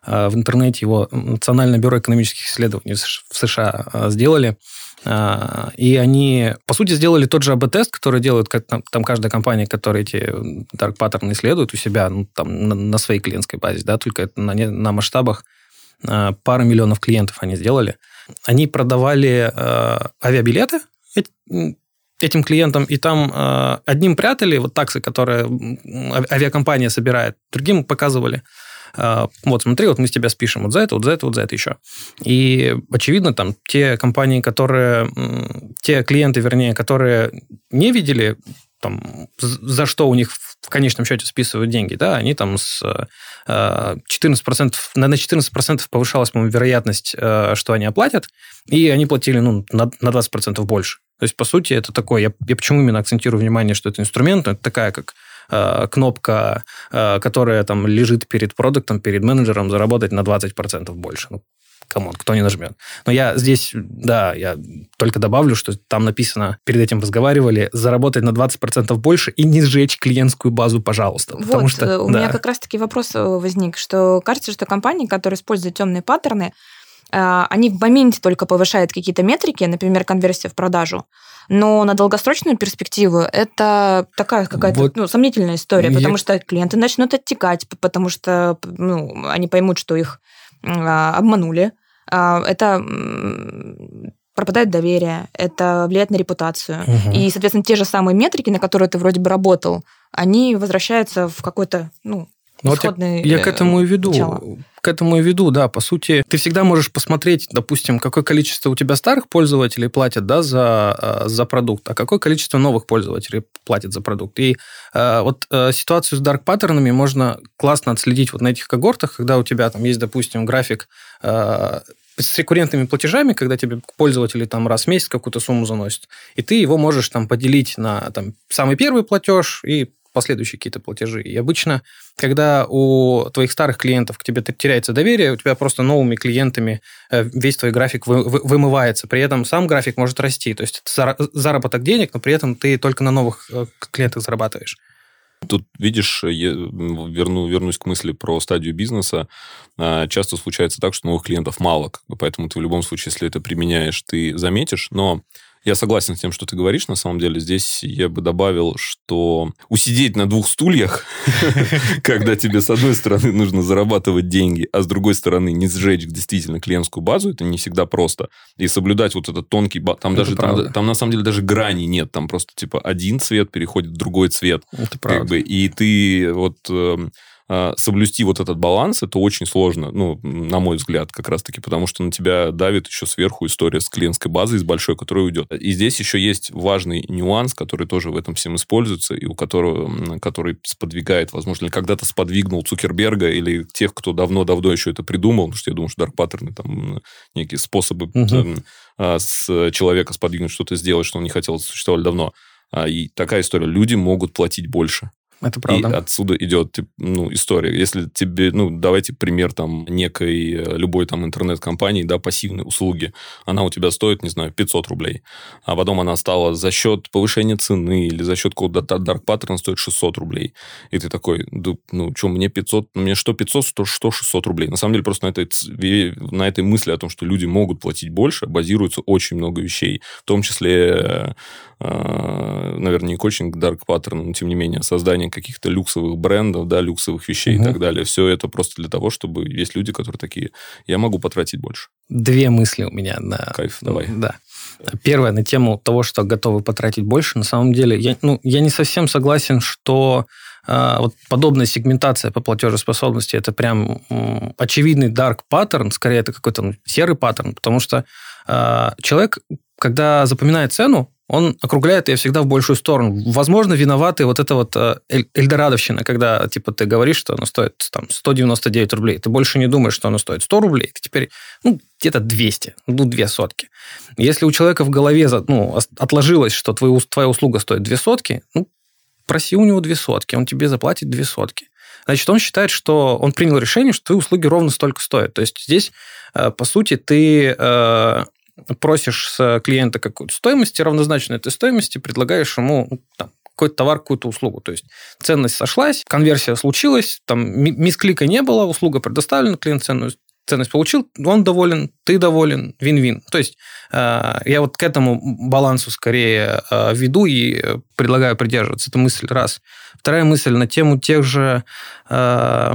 Э, 0.05 0.29
в 0.29 0.35
интернете 0.35 0.79
его 0.81 1.07
Национальное 1.11 1.79
бюро 1.79 1.97
экономических 1.97 2.45
исследований 2.45 2.93
в 2.93 3.35
США 3.35 3.85
э, 3.91 4.09
сделали. 4.11 4.57
Э, 5.03 5.69
и 5.75 5.95
они, 5.95 6.53
по 6.67 6.75
сути, 6.75 6.93
сделали 6.93 7.25
тот 7.25 7.41
же 7.41 7.53
АБ-тест, 7.53 7.91
который 7.91 8.19
делают 8.21 8.47
как, 8.47 8.65
там, 8.67 9.03
каждая 9.03 9.31
компания, 9.31 9.65
которая 9.65 10.03
эти 10.03 10.31
дарк-паттерны 10.73 11.31
исследует 11.31 11.73
у 11.73 11.77
себя 11.77 12.07
ну, 12.09 12.27
там, 12.35 12.67
на, 12.67 12.75
на 12.75 12.97
своей 12.99 13.19
клиентской 13.19 13.57
базе, 13.57 13.83
да, 13.83 13.97
только 13.97 14.29
на, 14.35 14.53
на 14.53 14.91
масштабах 14.91 15.43
э, 16.05 16.33
пары 16.43 16.65
миллионов 16.65 16.99
клиентов 16.99 17.37
они 17.41 17.55
сделали 17.55 17.97
они 18.43 18.67
продавали 18.67 19.51
э, 19.53 19.99
авиабилеты 20.23 20.79
этим 22.19 22.43
клиентам, 22.43 22.83
и 22.85 22.97
там 22.97 23.31
э, 23.33 23.77
одним 23.85 24.15
прятали 24.15 24.57
вот 24.57 24.73
таксы, 24.73 24.99
которые 25.01 25.45
авиакомпания 26.31 26.89
собирает, 26.89 27.37
другим 27.51 27.83
показывали. 27.83 28.41
Э, 28.95 29.27
вот, 29.43 29.61
смотри, 29.61 29.87
вот 29.87 29.99
мы 29.99 30.07
с 30.07 30.11
тебя 30.11 30.29
спишем 30.29 30.63
вот 30.63 30.73
за 30.73 30.79
это, 30.79 30.95
вот 30.95 31.05
за 31.05 31.11
это, 31.11 31.25
вот 31.27 31.35
за 31.35 31.41
это 31.43 31.53
еще. 31.53 31.77
И, 32.23 32.75
очевидно, 32.91 33.33
там 33.33 33.55
те 33.67 33.97
компании, 33.97 34.41
которые... 34.41 35.11
Те 35.81 36.03
клиенты, 36.03 36.39
вернее, 36.39 36.73
которые 36.73 37.31
не 37.69 37.91
видели 37.91 38.35
там, 38.81 39.27
за 39.39 39.85
что 39.85 40.09
у 40.09 40.15
них 40.15 40.31
в 40.61 40.69
конечном 40.69 41.05
счете 41.05 41.25
списывают 41.25 41.69
деньги, 41.69 41.95
да, 41.95 42.15
они 42.15 42.33
там 42.33 42.57
с 42.57 42.83
14%, 43.47 44.75
на 44.95 45.05
14% 45.13 45.81
повышалась, 45.89 46.31
по-моему, 46.31 46.51
вероятность, 46.51 47.15
э, 47.17 47.53
что 47.55 47.73
они 47.73 47.85
оплатят, 47.85 48.27
и 48.65 48.89
они 48.89 49.05
платили 49.05 49.39
ну, 49.39 49.65
на, 49.71 49.89
на 50.01 50.09
20% 50.09 50.61
больше. 50.63 50.99
То 51.19 51.23
есть, 51.23 51.35
по 51.35 51.45
сути, 51.45 51.73
это 51.73 51.93
такое, 51.93 52.21
я, 52.21 52.31
я 52.47 52.55
почему 52.55 52.81
именно 52.81 52.99
акцентирую 52.99 53.39
внимание, 53.39 53.73
что 53.73 53.89
это 53.89 54.01
инструмент, 54.01 54.47
это 54.47 54.61
такая, 54.61 54.91
как 54.91 55.13
э, 55.49 55.87
кнопка, 55.89 56.63
э, 56.91 57.19
которая 57.21 57.63
там 57.63 57.87
лежит 57.87 58.27
перед 58.27 58.53
продуктом, 58.53 58.99
перед 58.99 59.23
менеджером, 59.23 59.69
заработать 59.69 60.11
на 60.11 60.21
20% 60.21 60.91
больше. 60.91 61.27
Ну, 61.29 61.43
come 61.87 62.02
on, 62.02 62.13
кто 62.13 62.35
не 62.35 62.41
нажмет. 62.41 62.73
Но 63.05 63.11
я 63.11 63.37
здесь, 63.37 63.71
да, 63.73 64.33
я 64.33 64.57
только 64.97 65.19
добавлю, 65.19 65.55
что 65.55 65.75
там 65.75 66.05
написано, 66.05 66.57
перед 66.63 66.81
этим 66.81 66.99
разговаривали, 66.99 67.69
заработать 67.73 68.23
на 68.23 68.29
20% 68.29 68.93
больше 68.95 69.31
и 69.31 69.43
не 69.43 69.61
сжечь 69.61 69.97
клиентскую 69.97 70.51
базу, 70.51 70.81
пожалуйста. 70.81 71.35
Вот, 71.35 71.45
потому 71.45 71.67
что, 71.67 71.85
э, 71.85 71.97
у 71.97 72.09
да. 72.11 72.19
меня 72.19 72.29
как 72.29 72.45
раз-таки 72.45 72.77
вопрос 72.77 73.15
э, 73.15 73.23
возник, 73.23 73.77
что 73.77 74.21
кажется, 74.21 74.51
что 74.51 74.65
компании, 74.65 75.07
которые 75.07 75.37
используют 75.37 75.75
темные 75.75 76.01
паттерны, 76.01 76.53
они 77.09 77.69
в 77.69 77.79
моменте 77.79 78.19
только 78.19 78.45
повышают 78.45 78.91
какие-то 78.91 79.23
метрики, 79.23 79.63
например, 79.63 80.03
конверсия 80.03 80.49
в 80.49 80.55
продажу, 80.55 81.05
но 81.49 81.83
на 81.85 81.93
долгосрочную 81.93 82.57
перспективу 82.57 83.19
это 83.19 84.07
такая 84.17 84.45
какая-то 84.45 84.81
вот 84.81 84.95
ну, 84.97 85.07
сомнительная 85.07 85.55
история, 85.55 85.89
потому 85.89 86.15
я... 86.15 86.17
что 86.17 86.39
клиенты 86.39 86.77
начнут 86.77 87.13
оттекать, 87.13 87.65
потому 87.79 88.09
что 88.09 88.57
ну, 88.63 89.27
они 89.27 89.47
поймут, 89.47 89.77
что 89.77 89.95
их 89.95 90.19
обманули. 90.63 91.73
А, 92.09 92.41
это 92.45 92.83
пропадает 94.35 94.69
доверие, 94.69 95.27
это 95.33 95.87
влияет 95.89 96.11
на 96.11 96.15
репутацию. 96.15 96.83
Угу. 96.83 97.15
И, 97.15 97.29
соответственно, 97.31 97.63
те 97.63 97.75
же 97.75 97.85
самые 97.85 98.15
метрики, 98.15 98.51
на 98.51 98.59
которые 98.59 98.87
ты 98.87 98.99
вроде 98.99 99.19
бы 99.19 99.29
работал, 99.29 99.83
они 100.11 100.55
возвращаются 100.55 101.27
в 101.27 101.41
какой-то, 101.41 101.89
ну, 102.03 102.27
ну, 102.63 102.71
вот 102.71 102.83
я, 102.83 103.19
я 103.19 103.39
к 103.39 103.47
этому 103.47 103.81
и 103.81 103.85
веду. 103.85 104.11
Начало. 104.11 104.57
К 104.81 104.87
этому 104.87 105.17
и 105.17 105.21
веду, 105.21 105.51
да. 105.51 105.67
По 105.67 105.79
сути, 105.79 106.23
ты 106.27 106.37
всегда 106.37 106.63
можешь 106.63 106.91
посмотреть, 106.91 107.47
допустим, 107.51 107.99
какое 107.99 108.23
количество 108.23 108.69
у 108.69 108.75
тебя 108.75 108.95
старых 108.95 109.27
пользователей 109.27 109.89
платят 109.89 110.25
да, 110.25 110.41
за, 110.41 110.97
э, 111.01 111.27
за 111.27 111.45
продукт, 111.45 111.89
а 111.89 111.93
какое 111.93 112.19
количество 112.19 112.57
новых 112.57 112.87
пользователей 112.87 113.43
платят 113.65 113.93
за 113.93 114.01
продукт. 114.01 114.39
И 114.39 114.57
э, 114.93 115.21
вот 115.21 115.45
э, 115.51 115.71
ситуацию 115.73 116.19
с 116.19 116.21
dark 116.21 116.43
паттернами 116.45 116.91
можно 116.91 117.39
классно 117.57 117.91
отследить 117.91 118.33
вот 118.33 118.41
на 118.41 118.49
этих 118.49 118.67
когортах, 118.67 119.17
когда 119.17 119.37
у 119.37 119.43
тебя 119.43 119.69
там 119.69 119.83
есть, 119.83 119.99
допустим, 119.99 120.45
график 120.45 120.87
э, 121.21 121.79
с 122.19 122.37
рекуррентными 122.37 122.85
платежами, 122.85 123.33
когда 123.33 123.57
тебе 123.57 123.79
пользователи 123.95 124.45
там 124.45 124.67
раз 124.67 124.85
в 124.85 124.87
месяц 124.87 125.07
какую-то 125.07 125.39
сумму 125.39 125.65
заносят, 125.65 126.07
и 126.35 126.41
ты 126.41 126.55
его 126.55 126.77
можешь 126.77 127.09
там 127.09 127.27
поделить 127.27 127.77
на 127.77 128.09
там, 128.11 128.33
самый 128.49 128.75
первый 128.75 129.03
платеж 129.03 129.61
и 129.63 129.91
последующие 130.17 130.57
какие-то 130.57 130.79
платежи. 130.79 131.21
И 131.21 131.37
обычно, 131.37 131.83
когда 132.15 132.65
у 132.67 133.29
твоих 133.29 133.51
старых 133.51 133.77
клиентов 133.77 134.17
к 134.17 134.23
тебе 134.23 134.41
теряется 134.41 134.91
доверие, 134.91 135.33
у 135.33 135.35
тебя 135.37 135.53
просто 135.53 135.83
новыми 135.83 136.15
клиентами 136.15 136.81
э, 137.11 137.29
весь 137.31 137.57
твой 137.57 137.71
график 137.71 138.07
вымывается. 138.07 139.05
При 139.05 139.21
этом 139.21 139.45
сам 139.45 139.67
график 139.67 139.95
может 139.95 140.19
расти. 140.19 140.55
То 140.55 140.63
есть 140.63 140.81
это 140.83 141.15
заработок 141.33 141.83
денег, 141.83 142.15
но 142.15 142.19
при 142.19 142.33
этом 142.33 142.55
ты 142.55 142.79
только 142.79 143.03
на 143.03 143.11
новых 143.11 143.47
э, 143.53 143.67
клиентах 143.91 144.23
зарабатываешь. 144.23 144.77
Тут, 145.47 145.67
видишь, 145.77 146.23
я 146.23 146.49
верну, 146.49 147.47
вернусь 147.47 147.77
к 147.77 147.85
мысли 147.85 148.11
про 148.11 148.39
стадию 148.39 148.73
бизнеса. 148.73 149.27
А, 149.77 150.07
часто 150.07 150.35
случается 150.35 150.81
так, 150.81 150.95
что 150.95 151.05
новых 151.05 151.25
клиентов 151.25 151.59
мало, 151.59 151.91
поэтому 152.17 152.49
ты 152.49 152.57
в 152.57 152.61
любом 152.63 152.81
случае, 152.81 153.11
если 153.13 153.27
это 153.27 153.39
применяешь, 153.39 154.01
ты 154.01 154.35
заметишь, 154.35 154.87
но 154.89 155.21
я 155.67 155.75
согласен 155.75 156.15
с 156.15 156.19
тем, 156.19 156.31
что 156.31 156.45
ты 156.45 156.55
говоришь, 156.55 156.87
на 156.87 156.95
самом 156.95 157.19
деле. 157.19 157.39
Здесь 157.39 157.83
я 157.83 158.07
бы 158.09 158.21
добавил, 158.21 158.75
что 158.77 159.51
усидеть 159.69 160.15
на 160.15 160.27
двух 160.27 160.47
стульях, 160.47 161.03
когда 162.03 162.35
тебе, 162.35 162.61
с 162.61 162.69
одной 162.69 162.95
стороны, 162.95 163.31
нужно 163.33 163.61
зарабатывать 163.61 164.29
деньги, 164.29 164.67
а 164.71 164.81
с 164.81 164.87
другой 164.87 165.13
стороны, 165.13 165.51
не 165.51 165.67
сжечь 165.67 166.05
действительно 166.05 166.59
клиентскую 166.59 167.03
базу, 167.03 167.31
это 167.31 167.43
не 167.43 167.57
всегда 167.57 167.85
просто. 167.85 168.29
И 168.57 168.67
соблюдать 168.67 169.13
вот 169.13 169.27
этот 169.27 169.49
тонкий... 169.49 169.83
Там 169.99 170.15
даже, 170.15 170.35
там, 170.35 170.85
на 170.85 170.93
самом 170.93 171.11
деле, 171.11 171.23
даже 171.23 171.41
грани 171.41 171.83
нет. 171.83 172.11
Там 172.11 172.27
просто, 172.27 172.53
типа, 172.55 172.79
один 172.79 173.19
цвет 173.19 173.51
переходит 173.51 173.91
в 173.91 173.97
другой 173.97 174.29
цвет. 174.29 174.63
Это 174.71 174.97
правда. 174.97 175.35
И 175.35 175.67
ты 175.67 176.31
вот 176.33 176.57
эм, 176.69 177.11
соблюсти 177.77 178.23
вот 178.23 178.39
этот 178.39 178.57
баланс, 178.57 179.03
это 179.03 179.19
очень 179.19 179.45
сложно, 179.45 179.91
ну, 179.91 180.19
на 180.21 180.59
мой 180.59 180.77
взгляд, 180.77 181.11
как 181.11 181.29
раз-таки, 181.29 181.61
потому 181.61 181.87
что 181.87 182.03
на 182.03 182.11
тебя 182.11 182.51
давит 182.51 182.87
еще 182.87 183.05
сверху 183.05 183.45
история 183.45 183.79
с 183.79 183.87
клиентской 183.87 184.29
базой, 184.29 184.59
с 184.59 184.63
большой, 184.63 184.97
которая 184.97 185.25
уйдет. 185.25 185.51
И 185.51 185.71
здесь 185.71 185.97
еще 185.99 186.19
есть 186.19 186.51
важный 186.51 187.05
нюанс, 187.07 187.53
который 187.53 187.87
тоже 187.87 188.11
в 188.11 188.17
этом 188.17 188.35
всем 188.35 188.55
используется, 188.55 189.15
и 189.15 189.25
у 189.25 189.33
которого, 189.33 190.19
который 190.19 190.57
сподвигает, 190.63 191.31
возможно, 191.31 191.65
или 191.65 191.71
когда-то 191.71 192.05
сподвигнул 192.05 192.63
Цукерберга 192.63 193.29
или 193.29 193.63
тех, 193.73 193.93
кто 193.93 194.11
давно-давно 194.11 194.71
еще 194.71 194.91
это 194.91 195.03
придумал, 195.03 195.45
потому 195.45 195.57
что 195.57 195.71
я 195.71 195.75
думаю, 195.75 195.89
что 195.89 196.01
дарк 196.01 196.15
паттерны 196.15 196.53
там 196.53 197.01
некие 197.33 197.59
способы 197.59 198.11
угу. 198.13 198.55
с 198.97 199.71
человека 199.71 200.13
сподвигнуть 200.13 200.51
что-то 200.51 200.75
сделать, 200.75 201.05
что 201.05 201.17
он 201.17 201.23
не 201.23 201.29
хотел, 201.29 201.59
существовали 201.59 202.03
давно. 202.03 202.33
А, 202.71 202.87
и 202.87 203.07
такая 203.09 203.41
история. 203.41 203.65
Люди 203.65 203.95
могут 203.95 204.33
платить 204.33 204.67
больше. 204.67 205.11
Это 205.41 205.59
правда. 205.59 205.89
И 205.89 205.93
отсюда 205.93 206.35
идет 206.35 206.77
ну, 206.97 207.31
история. 207.31 207.77
Если 207.77 208.09
тебе, 208.09 208.51
ну, 208.51 208.69
давайте 208.69 209.13
пример 209.13 209.53
там 209.53 209.85
некой, 209.87 210.53
э, 210.53 210.77
любой 210.77 211.05
там 211.05 211.25
интернет-компании, 211.25 212.03
да, 212.03 212.17
пассивной 212.17 212.63
услуги. 212.65 213.13
Она 213.45 213.63
у 213.63 213.69
тебя 213.69 213.91
стоит, 213.91 214.23
не 214.23 214.29
знаю, 214.29 214.51
500 214.51 214.87
рублей. 214.87 215.21
А 215.63 215.75
потом 215.75 215.99
она 215.99 216.15
стала 216.15 216.55
за 216.55 216.71
счет 216.71 217.11
повышения 217.11 217.55
цены 217.55 218.07
или 218.07 218.23
за 218.23 218.35
счет 218.35 218.53
какого-то 218.53 218.95
dark 218.95 219.23
pattern 219.25 219.57
стоит 219.57 219.77
600 219.77 220.17
рублей. 220.17 220.53
И 220.89 220.97
ты 220.97 221.09
такой, 221.09 221.45
ну, 221.51 222.13
что, 222.15 222.27
мне 222.29 222.49
500, 222.49 222.95
мне 222.95 223.15
что 223.15 223.33
500, 223.33 223.65
что, 223.65 223.85
что 223.85 224.11
600 224.11 224.47
рублей. 224.47 224.69
На 224.69 224.77
самом 224.77 224.93
деле 224.93 225.03
просто 225.03 225.27
на 225.27 225.29
этой, 225.29 225.47
на 226.31 226.47
этой 226.47 226.63
мысли 226.63 226.91
о 226.91 226.97
том, 226.97 227.09
что 227.09 227.25
люди 227.25 227.45
могут 227.45 227.79
платить 227.79 228.09
больше, 228.09 228.47
базируется 228.47 229.01
очень 229.01 229.37
много 229.37 229.61
вещей. 229.61 230.01
В 230.19 230.23
том 230.23 230.41
числе, 230.41 231.35
э, 231.76 231.76
наверное, 231.79 233.09
не 233.09 233.17
коучинг 233.17 233.55
dark 233.57 233.79
pattern, 233.87 234.23
но 234.23 234.33
тем 234.33 234.47
не 234.47 234.55
менее, 234.55 234.83
создание 234.83 235.07
создание 235.07 235.31
каких-то 235.31 235.69
люксовых 235.69 236.17
брендов, 236.17 236.67
да, 236.67 236.81
люксовых 236.81 237.27
вещей 237.29 237.55
угу. 237.55 237.63
и 237.63 237.65
так 237.65 237.79
далее. 237.79 238.03
Все 238.03 238.27
это 238.27 238.47
просто 238.47 238.81
для 238.81 238.89
того, 238.89 239.09
чтобы 239.09 239.47
есть 239.47 239.75
люди, 239.75 239.91
которые 239.91 240.19
такие, 240.19 240.49
я 240.87 240.97
могу 240.97 241.19
потратить 241.19 241.59
больше. 241.59 241.89
Две 242.09 242.49
мысли 242.49 242.83
у 242.83 242.91
меня 242.91 243.17
на... 243.19 243.37
Кайф, 243.55 243.77
давай. 243.81 244.07
Да. 244.07 244.35
Первое, 245.03 245.31
на 245.31 245.43
тему 245.43 245.81
того, 245.83 246.03
что 246.03 246.23
готовы 246.23 246.61
потратить 246.61 247.03
больше. 247.03 247.37
На 247.37 247.43
самом 247.43 247.73
деле, 247.73 247.97
я, 247.97 248.15
ну, 248.21 248.39
я 248.43 248.59
не 248.59 248.69
совсем 248.69 249.07
согласен, 249.07 249.59
что 249.59 250.25
э, 250.67 250.95
вот 250.99 251.13
подобная 251.29 251.65
сегментация 251.65 252.31
по 252.31 252.41
платежеспособности 252.41 253.37
это 253.37 253.51
прям 253.51 254.01
э, 254.09 254.51
очевидный 254.57 255.11
dark 255.11 255.39
паттерн, 255.49 255.91
скорее 255.91 256.19
это 256.19 256.33
какой-то 256.33 256.61
ну, 256.61 256.73
серый 256.85 257.15
паттерн, 257.15 257.53
потому 257.53 257.79
что 257.79 258.03
э, 258.47 258.89
человек, 259.01 259.39
когда 259.79 260.25
запоминает 260.25 260.73
цену, 260.73 261.11
он 261.27 261.57
округляет 261.61 262.07
ее 262.07 262.15
всегда 262.15 262.41
в 262.41 262.45
большую 262.45 262.77
сторону. 262.77 263.21
Возможно, 263.31 263.73
виноваты 263.73 264.25
вот 264.25 264.39
это 264.39 264.55
вот 264.55 264.75
э, 264.75 264.99
эльдорадовщина, 265.33 266.03
когда 266.03 266.47
типа 266.47 266.71
ты 266.71 266.85
говоришь, 266.85 267.17
что 267.17 267.33
оно 267.33 267.45
стоит 267.45 267.75
там 267.91 268.09
199 268.09 268.93
рублей. 268.93 269.19
Ты 269.19 269.29
больше 269.29 269.59
не 269.59 269.67
думаешь, 269.67 269.93
что 269.93 270.07
оно 270.07 270.19
стоит 270.19 270.43
100 270.43 270.59
рублей. 270.61 270.91
Ты 270.93 271.01
теперь, 271.01 271.29
ну, 271.63 271.79
где-то 271.99 272.21
200, 272.21 272.75
ну, 272.87 273.05
две 273.05 273.27
сотки. 273.27 273.69
Если 274.17 274.45
у 274.45 274.51
человека 274.51 274.85
в 274.85 274.89
голове 274.89 275.27
ну, 275.47 275.77
отложилось, 275.97 276.53
что 276.53 276.71
твоя, 276.73 276.97
твоя 277.09 277.27
услуга 277.27 277.59
стоит 277.59 277.83
две 277.83 277.97
сотки, 277.97 278.43
ну, 278.53 278.69
проси 279.25 279.57
у 279.57 279.65
него 279.65 279.81
две 279.81 279.95
сотки, 279.95 280.35
он 280.35 280.45
тебе 280.45 280.69
заплатит 280.69 281.09
две 281.09 281.25
сотки. 281.25 281.67
Значит, 282.05 282.29
он 282.29 282.39
считает, 282.39 282.69
что 282.69 283.17
он 283.17 283.33
принял 283.33 283.57
решение, 283.57 283.91
что 283.91 284.05
твои 284.05 284.17
услуги 284.17 284.47
ровно 284.47 284.69
столько 284.69 285.01
стоят. 285.01 285.33
То 285.33 285.41
есть 285.41 285.61
здесь, 285.61 285.91
э, 286.33 286.51
по 286.51 286.63
сути, 286.63 286.95
ты 286.95 287.47
э, 287.49 288.23
просишь 288.79 289.29
с 289.29 289.61
клиента 289.63 289.99
какую-то 289.99 290.33
стоимость, 290.33 290.79
равнозначно 290.79 291.35
этой 291.35 291.51
стоимости 291.51 291.97
предлагаешь 291.97 292.57
ему 292.57 292.87
ну, 292.89 293.01
там, 293.17 293.31
какой-то 293.43 293.75
товар, 293.75 293.99
какую-то 293.99 294.27
услугу. 294.27 294.61
То 294.61 294.71
есть 294.71 294.85
ценность 295.19 295.55
сошлась, 295.55 296.03
конверсия 296.07 296.55
случилась, 296.55 297.21
там 297.25 297.59
мисклика 297.61 298.27
не 298.27 298.41
было, 298.41 298.65
услуга 298.65 298.99
предоставлена, 298.99 299.57
клиент 299.57 299.83
ценную 299.83 300.11
ценность 300.47 300.71
получил, 300.71 301.09
он 301.23 301.43
доволен, 301.43 301.91
ты 302.05 302.17
доволен, 302.17 302.73
вин-вин. 302.79 303.21
То 303.29 303.37
есть 303.37 303.57
э, 303.91 304.39
я 304.45 304.61
вот 304.61 304.77
к 304.77 304.83
этому 304.83 305.19
балансу 305.49 305.91
скорее 305.91 306.61
э, 306.71 306.93
веду 306.95 307.25
и 307.25 307.61
предлагаю 307.95 308.35
придерживаться. 308.37 308.89
Это 308.89 308.97
мысль 308.97 309.27
раз. 309.27 309.61
Вторая 309.99 310.23
мысль 310.23 310.51
на 310.51 310.65
тему 310.65 310.99
тех 310.99 311.23
же 311.23 311.63
э, 312.09 312.73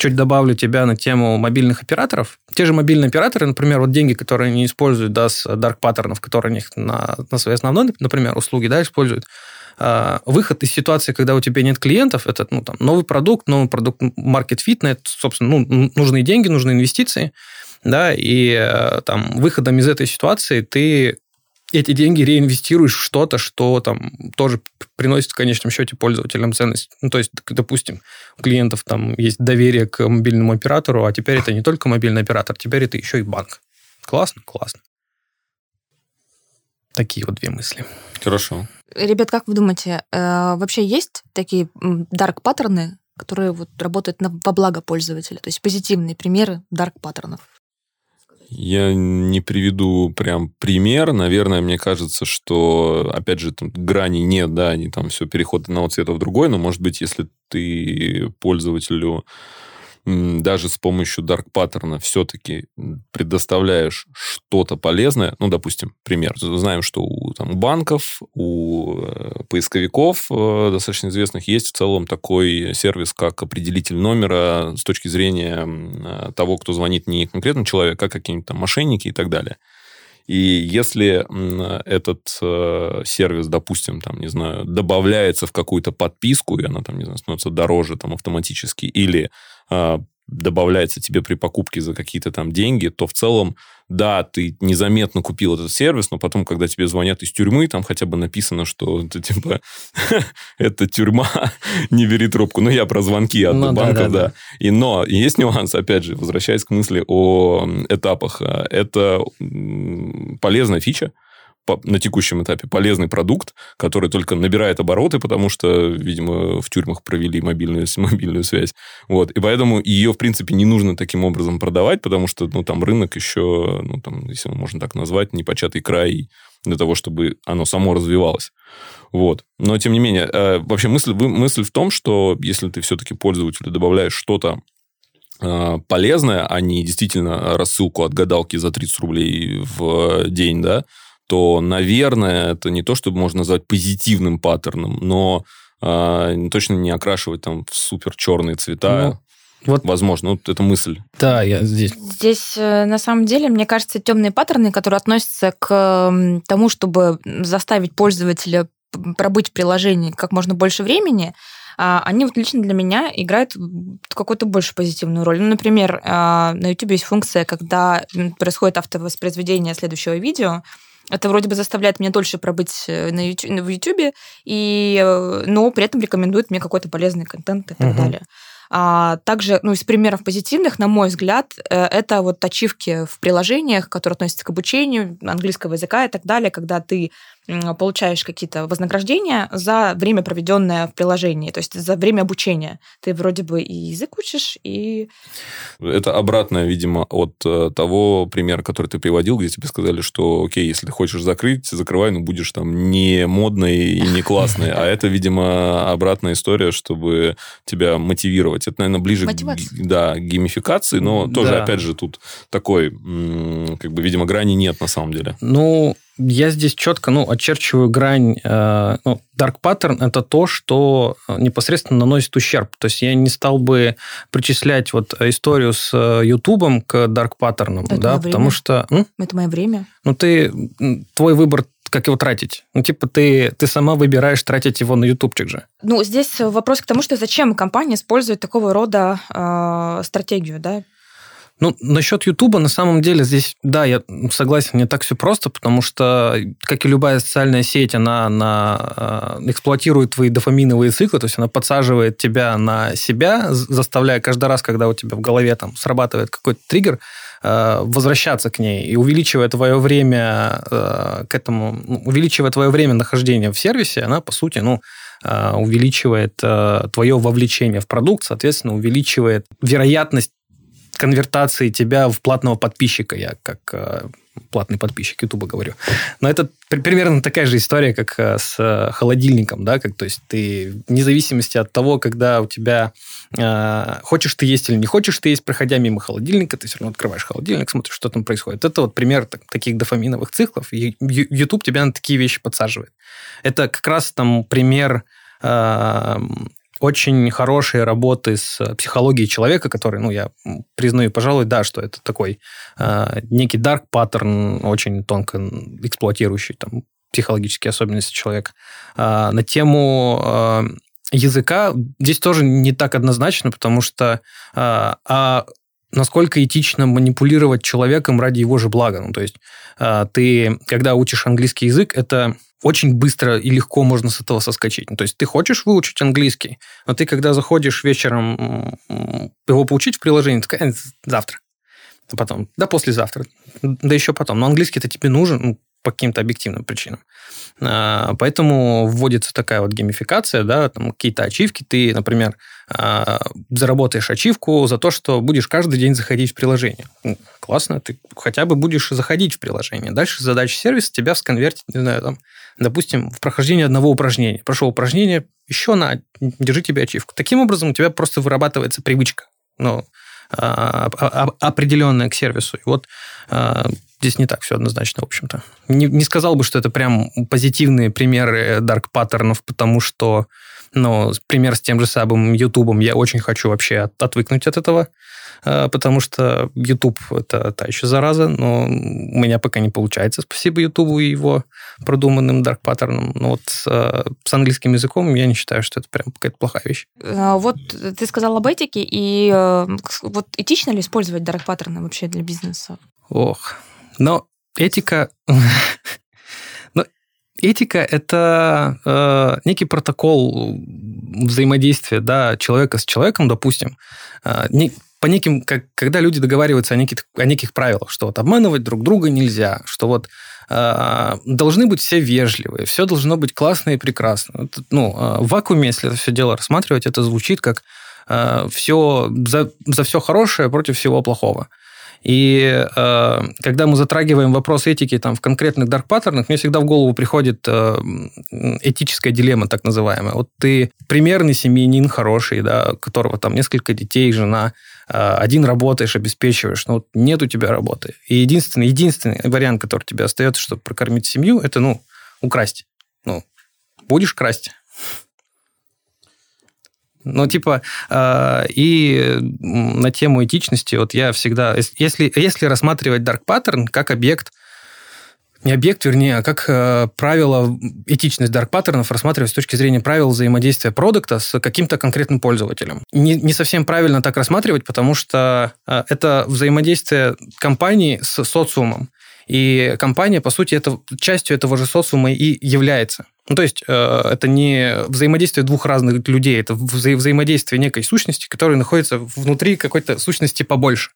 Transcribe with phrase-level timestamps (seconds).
[0.00, 2.38] чуть добавлю тебя на тему мобильных операторов.
[2.54, 6.50] Те же мобильные операторы, например, вот деньги, которые они используют, да, с dark паттернов, которые
[6.50, 9.26] они на, на своей основной, например, услуги, да, используют,
[9.78, 13.68] а, выход из ситуации, когда у тебя нет клиентов, это ну, там, новый продукт, новый
[13.68, 17.32] продукт market fit, на это, собственно, ну, нужны деньги, нужны инвестиции,
[17.84, 21.18] да, и э, там выходом из этой ситуации ты
[21.72, 24.60] эти деньги реинвестируешь в что-то, что там тоже
[24.96, 26.90] приносит в конечном счете пользователям ценность.
[27.00, 28.02] Ну, то есть, допустим,
[28.38, 32.56] у клиентов там есть доверие к мобильному оператору, а теперь это не только мобильный оператор,
[32.56, 33.60] теперь это еще и банк.
[34.02, 34.42] Классно?
[34.44, 34.80] Классно.
[36.94, 37.84] Такие вот две мысли.
[38.20, 38.66] Хорошо.
[38.94, 44.52] Ребят, как вы думаете, э, вообще есть такие дарк паттерны, которые вот работают на, во
[44.52, 45.38] благо пользователя?
[45.38, 47.40] То есть позитивные примеры дарк паттернов?
[48.52, 51.12] Я не приведу прям пример.
[51.12, 55.68] Наверное, мне кажется, что, опять же, там грани нет, да, они там все переход от
[55.68, 59.24] одного цвета в другой, но, может быть, если ты пользователю
[60.04, 62.66] даже с помощью Dark Pattern все-таки
[63.10, 70.70] предоставляешь что-то полезное, ну, допустим, пример, знаем, что у, там, банков, у э, поисковиков э,
[70.72, 76.56] достаточно известных есть в целом такой сервис, как определитель номера с точки зрения э, того,
[76.56, 79.58] кто звонит не конкретно человек, а какие-нибудь там мошенники и так далее.
[80.30, 81.26] И если
[81.86, 87.04] этот э, сервис, допустим, там, не знаю, добавляется в какую-то подписку, и она там, не
[87.04, 89.30] знаю, становится дороже там автоматически, или
[90.30, 93.56] добавляется тебе при покупке за какие-то там деньги, то в целом,
[93.88, 98.06] да, ты незаметно купил этот сервис, но потом, когда тебе звонят из тюрьмы, там хотя
[98.06, 99.60] бы написано, что это типа
[100.58, 101.28] это тюрьма,
[101.90, 102.60] не бери трубку.
[102.60, 104.32] Ну, я про звонки от ну, банков, да, да, да.
[104.60, 108.40] И, но есть нюанс, опять же, возвращаясь к мысли о этапах.
[108.40, 109.22] Это
[110.40, 111.12] полезная фича,
[111.84, 117.40] на текущем этапе полезный продукт, который только набирает обороты, потому что, видимо, в тюрьмах провели
[117.40, 118.72] мобильную, мобильную связь.
[119.08, 119.30] Вот.
[119.30, 123.16] И поэтому ее, в принципе, не нужно таким образом продавать, потому что, ну, там рынок
[123.16, 126.28] еще, ну, там, если можно так назвать, непочатый край
[126.64, 128.52] для того, чтобы оно само развивалось.
[129.12, 129.44] Вот.
[129.58, 133.70] Но, тем не менее, э, вообще мысль, мысль в том, что если ты все-таки пользователю
[133.70, 134.60] добавляешь что-то
[135.40, 140.84] э, полезное, а не действительно рассылку от гадалки за 30 рублей в день, да,
[141.30, 145.44] то, наверное, это не то, чтобы можно назвать позитивным паттерном, но
[145.80, 149.20] э, точно не окрашивать там в супер черные цвета.
[149.64, 149.84] Ну, вот.
[149.84, 150.98] Возможно, вот это мысль.
[151.20, 151.92] Да, я здесь.
[151.92, 156.12] Здесь, э, на самом деле, мне кажется, темные паттерны, которые относятся к
[156.48, 158.66] тому, чтобы заставить пользователя
[159.16, 161.32] пробыть в приложении как можно больше времени,
[161.78, 163.54] а, они вот лично для меня играют
[164.08, 165.40] какую-то больше позитивную роль.
[165.40, 168.04] Ну, например, а, на YouTube есть функция, когда
[168.36, 170.64] происходит автовоспроизведение следующего видео,
[171.10, 175.70] это вроде бы заставляет меня дольше пробыть э, на YouTube, в YouTube, и, э, но
[175.70, 177.96] при этом рекомендует мне какой-то полезный контент и так угу.
[178.02, 178.22] далее.
[178.72, 183.88] А также, ну, из примеров позитивных, на мой взгляд, э, это вот ачивки в приложениях,
[183.88, 187.10] которые относятся к обучению английского языка и так далее, когда ты
[187.78, 192.80] получаешь какие-то вознаграждения за время, проведенное в приложении, то есть за время обучения.
[193.00, 195.08] Ты вроде бы и язык учишь, и...
[195.80, 200.66] Это обратное, видимо, от э, того примера, который ты приводил, где тебе сказали, что, окей,
[200.66, 204.70] если ты хочешь закрыть, закрывай, но будешь там не модной и не классной.
[204.70, 208.66] А это, видимо, обратная история, чтобы тебя мотивировать.
[208.66, 209.34] Это, наверное, ближе к,
[209.72, 215.12] да, геймификации, но тоже, опять же, тут такой, как бы, видимо, грани нет на самом
[215.12, 215.36] деле.
[215.40, 218.36] Ну, я здесь четко ну, очерчиваю грань.
[218.44, 222.70] Э, ну, dark pattern– это то, что непосредственно наносит ущерб.
[222.78, 223.96] То есть я не стал бы
[224.30, 228.50] причислять вот историю с Ютубом к dark pattern, это да, потому время.
[228.50, 228.86] что...
[228.90, 229.06] М?
[229.18, 229.86] Это мое время.
[230.04, 230.52] Ну, ты...
[231.14, 232.64] Твой выбор как его тратить?
[232.72, 235.64] Ну, типа, ты, ты сама выбираешь тратить его на ютубчик же.
[235.82, 240.84] Ну, здесь вопрос к тому, что зачем компания использует такого рода э, стратегию, да?
[241.60, 245.82] Ну, насчет Ютуба, на самом деле, здесь, да, я согласен, не так все просто, потому
[245.82, 251.36] что, как и любая социальная сеть, она, она э, эксплуатирует твои дофаминовые циклы, то есть
[251.36, 256.30] она подсаживает тебя на себя, заставляя каждый раз, когда у тебя в голове там срабатывает
[256.30, 256.98] какой-то триггер,
[257.42, 262.94] э, возвращаться к ней и увеличивая твое время э, к этому, ну, увеличивая твое время
[262.94, 264.80] нахождения в сервисе, она, по сути, ну,
[265.22, 270.30] увеличивает твое вовлечение в продукт, соответственно, увеличивает вероятность
[271.00, 273.16] конвертации тебя в платного подписчика.
[273.16, 274.08] Я как э,
[274.50, 275.74] платный подписчик Ютуба говорю.
[276.20, 280.20] Но это примерно такая же история, как э, с э, холодильником, да, как то есть
[280.28, 282.92] ты вне зависимости от того, когда у тебя
[283.34, 286.90] э, хочешь ты есть или не хочешь ты есть, проходя мимо холодильника, ты все равно
[286.90, 288.62] открываешь холодильник, смотришь, что там происходит.
[288.62, 290.70] Это вот пример так, таких дофаминовых циклов.
[290.72, 292.92] И YouTube тебя на такие вещи подсаживает.
[293.42, 295.04] Это как раз там пример
[296.80, 300.30] очень хорошие работы с психологией человека, который, ну, я
[300.74, 302.40] признаю, пожалуй, да, что это такой
[302.78, 305.38] э, некий dark паттерн, очень тонко
[305.82, 308.52] эксплуатирующий там психологические особенности человека.
[308.96, 310.62] Э, на тему э,
[311.12, 314.20] языка здесь тоже не так однозначно, потому что
[314.54, 315.46] э, а
[315.92, 319.00] насколько этично манипулировать человеком ради его же блага.
[319.00, 319.36] Ну, то есть
[319.78, 324.90] э, ты, когда учишь английский язык, это очень быстро и легко можно с этого соскочить.
[324.90, 328.78] Ну, то есть ты хочешь выучить английский, но ты, когда заходишь вечером
[329.46, 331.38] его получить в приложении, ты завтра.
[332.16, 333.24] Потом, да, послезавтра,
[333.62, 334.40] да еще потом.
[334.40, 337.00] Но английский-то тебе нужен, ну, по каким-то объективным причинам.
[337.60, 341.64] А, поэтому вводится такая вот геймификация, да, там какие-то ачивки.
[341.66, 342.36] Ты, например,
[342.68, 346.86] а, заработаешь ачивку за то, что будешь каждый день заходить в приложение.
[347.02, 349.92] Ну, классно, ты хотя бы будешь заходить в приложение.
[349.92, 352.18] Дальше задача сервиса тебя сконвертить, не знаю, там,
[352.60, 354.42] допустим, в прохождение одного упражнения.
[354.44, 357.14] Прошел упражнение, еще на, держи тебе ачивку.
[357.16, 359.24] Таким образом у тебя просто вырабатывается привычка
[359.60, 359.84] ну,
[360.30, 362.56] определенное к сервису.
[362.56, 362.88] И вот
[364.00, 365.42] здесь не так все однозначно, в общем-то.
[365.68, 370.26] Не, не сказал бы, что это прям позитивные примеры dark паттернов, потому что,
[370.72, 374.88] ну, пример с тем же самым YouTube, я очень хочу вообще от, отвыкнуть от этого,
[375.42, 381.00] потому что YouTube это та еще зараза, но у меня пока не получается, спасибо YouTube
[381.00, 381.44] и его
[381.84, 383.12] продуманным dark паттернам.
[383.14, 386.62] Но вот с, э, с английским языком я не считаю, что это прям какая-то плохая
[386.64, 386.86] вещь.
[387.02, 387.56] А, вот
[387.98, 389.66] ты сказал об этике, и э,
[390.02, 392.78] вот этично ли использовать dark паттерны вообще для бизнеса?
[393.08, 393.56] Ох,
[393.98, 394.26] но
[394.56, 395.10] этика...
[396.74, 396.84] Но
[397.40, 400.60] этика– это э, некий протокол
[401.24, 403.76] взаимодействия да, человека с человеком, допустим.
[404.24, 408.18] Э, не, по неким, как, когда люди договариваются о неких, о неких правилах, что вот
[408.18, 410.08] обманывать друг друга нельзя, что вот
[410.50, 414.44] э, должны быть все вежливые, все должно быть классно и прекрасно.
[414.44, 417.62] Это, ну, э, в вакууме, если это все дело рассматривать, это звучит как
[418.08, 421.48] э, все за, за все хорошее против всего плохого.
[422.02, 426.94] И э, когда мы затрагиваем вопрос этики там, в конкретных дарк-паттернах, мне всегда в голову
[426.94, 427.76] приходит э,
[428.62, 430.14] этическая дилемма, так называемая.
[430.14, 434.54] Вот ты примерный семьянин хороший, да, которого там несколько детей, жена,
[434.88, 437.94] э, один работаешь, обеспечиваешь, но вот нет у тебя работы.
[438.08, 441.82] И единственный, единственный вариант, который тебе остается, чтобы прокормить семью, это, ну,
[442.22, 442.66] украсть.
[443.04, 443.22] Ну,
[443.88, 444.52] будешь красть,
[447.04, 453.66] ну, типа, э, и на тему этичности, вот я всегда, если, если рассматривать Dark Pattern
[453.70, 454.32] как объект,
[455.42, 460.10] не объект, вернее, а как э, правило, этичность Dark паттернов рассматривать с точки зрения правил
[460.10, 462.82] взаимодействия продукта с каким-то конкретным пользователем.
[462.92, 468.90] Не, не совсем правильно так рассматривать, потому что э, это взаимодействие компании с социумом.
[469.30, 473.06] И компания, по сути, это, частью этого же социума и является.
[473.28, 478.26] Ну, то есть э, это не взаимодействие двух разных людей, это вза- взаимодействие некой сущности,
[478.28, 480.90] которая находится внутри какой-то сущности побольше.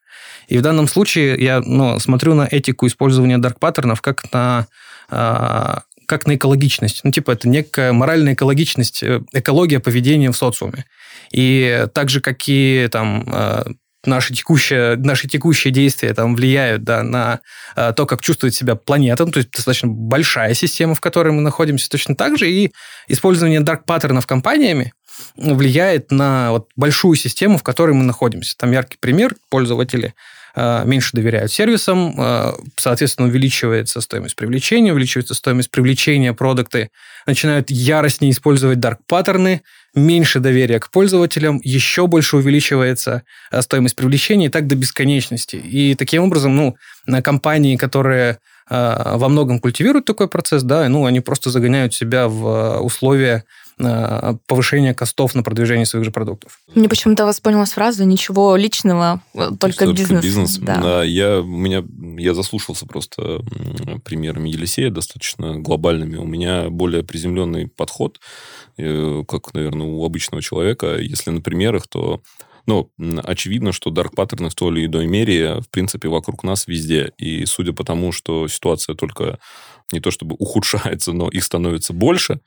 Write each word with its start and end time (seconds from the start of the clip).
И 0.48 0.58
в 0.58 0.62
данном 0.62 0.88
случае 0.88 1.36
я 1.38 1.60
ну, 1.60 2.00
смотрю 2.00 2.34
на 2.34 2.48
этику 2.50 2.88
использования 2.88 3.38
дарк-паттернов 3.38 4.02
как 4.02 4.24
на 4.32 4.66
э, 5.10 5.74
как 6.06 6.26
на 6.26 6.34
экологичность. 6.34 7.02
Ну, 7.04 7.12
типа, 7.12 7.30
это 7.30 7.48
некая 7.48 7.92
моральная 7.92 8.34
экологичность, 8.34 9.04
э, 9.04 9.20
экология 9.32 9.78
поведения 9.78 10.32
в 10.32 10.36
социуме. 10.36 10.86
И 11.30 11.86
так 11.94 12.10
же, 12.10 12.20
как 12.20 12.48
и 12.48 12.88
там 12.90 13.28
э, 13.32 13.62
наши 14.06 14.34
текущие, 14.34 14.96
наши 14.96 15.28
текущие 15.28 15.72
действия 15.72 16.14
там 16.14 16.34
влияют 16.34 16.84
да, 16.84 17.02
на 17.02 17.40
э, 17.76 17.92
то, 17.96 18.06
как 18.06 18.20
чувствует 18.20 18.54
себя 18.54 18.74
планета, 18.74 19.24
ну, 19.24 19.32
то 19.32 19.38
есть 19.38 19.50
достаточно 19.50 19.88
большая 19.88 20.54
система, 20.54 20.94
в 20.94 21.00
которой 21.00 21.32
мы 21.32 21.42
находимся, 21.42 21.88
точно 21.88 22.14
так 22.16 22.38
же, 22.38 22.50
и 22.50 22.72
использование 23.08 23.60
дарк-паттернов 23.60 24.26
компаниями 24.26 24.92
влияет 25.36 26.10
на 26.10 26.50
вот 26.52 26.68
большую 26.76 27.16
систему, 27.16 27.58
в 27.58 27.62
которой 27.62 27.92
мы 27.92 28.04
находимся. 28.04 28.56
Там 28.56 28.72
яркий 28.72 28.98
пример, 28.98 29.34
пользователи 29.48 30.14
меньше 30.84 31.10
доверяют 31.12 31.50
сервисам, 31.50 32.14
э, 32.16 32.52
соответственно, 32.76 33.28
увеличивается 33.28 34.00
стоимость 34.00 34.36
привлечения, 34.36 34.92
увеличивается 34.92 35.34
стоимость 35.34 35.70
привлечения, 35.70 36.32
продукты 36.32 36.90
начинают 37.26 37.70
яростнее 37.70 38.32
использовать 38.32 38.78
дарк-паттерны, 38.78 39.62
меньше 39.94 40.40
доверия 40.40 40.80
к 40.80 40.90
пользователям, 40.90 41.60
еще 41.62 42.06
больше 42.06 42.36
увеличивается 42.36 43.22
э, 43.50 43.62
стоимость 43.62 43.96
привлечения 43.96 44.46
и 44.46 44.50
так 44.50 44.66
до 44.66 44.76
бесконечности. 44.76 45.56
И 45.56 45.94
таким 45.94 46.24
образом, 46.24 46.54
ну, 46.54 46.76
на 47.06 47.22
компании, 47.22 47.76
которые 47.76 48.38
э, 48.70 49.16
во 49.16 49.28
многом 49.28 49.58
культивируют 49.58 50.04
такой 50.04 50.28
процесс, 50.28 50.62
да, 50.62 50.88
ну, 50.88 51.04
они 51.04 51.20
просто 51.20 51.50
загоняют 51.50 51.94
себя 51.94 52.28
в 52.28 52.46
э, 52.46 52.78
условия 52.78 53.44
повышения 53.76 54.94
костов 54.94 55.34
на 55.34 55.42
продвижение 55.42 55.86
своих 55.86 56.04
же 56.04 56.10
продуктов. 56.10 56.60
Мне 56.74 56.88
почему-то 56.88 57.26
воспомнилась 57.26 57.72
фраза 57.72 58.04
«ничего 58.04 58.56
личного, 58.56 59.20
только 59.58 59.92
бизнес». 59.92 60.22
бизнес. 60.22 60.58
Да. 60.58 60.76
да, 60.80 61.04
я, 61.04 61.40
у 61.40 61.44
меня, 61.44 61.82
я 62.16 62.34
заслушался 62.34 62.86
просто 62.86 63.40
примерами 64.04 64.50
Елисея, 64.50 64.90
достаточно 64.90 65.58
глобальными. 65.58 66.16
У 66.16 66.24
меня 66.24 66.70
более 66.70 67.02
приземленный 67.02 67.66
подход 67.66 68.18
Э, 68.76 69.22
как, 69.28 69.54
наверное, 69.54 69.86
у 69.86 70.04
обычного 70.04 70.42
человека. 70.42 70.96
Если 70.98 71.30
на 71.30 71.40
примерах, 71.40 71.86
то 71.86 72.22
ну, 72.66 72.90
очевидно, 73.22 73.72
что 73.72 73.90
дарк 73.90 74.14
паттерны 74.14 74.48
в 74.48 74.54
той 74.54 74.72
или 74.72 74.86
иной 74.86 75.06
мере, 75.06 75.60
в 75.60 75.68
принципе, 75.68 76.08
вокруг 76.08 76.42
нас 76.44 76.66
везде. 76.66 77.12
И 77.18 77.44
судя 77.44 77.72
по 77.72 77.84
тому, 77.84 78.10
что 78.10 78.48
ситуация 78.48 78.94
только 78.94 79.38
не 79.92 80.00
то 80.00 80.10
чтобы 80.10 80.34
ухудшается, 80.38 81.12
но 81.12 81.28
их 81.28 81.44
становится 81.44 81.92
больше, 81.92 82.40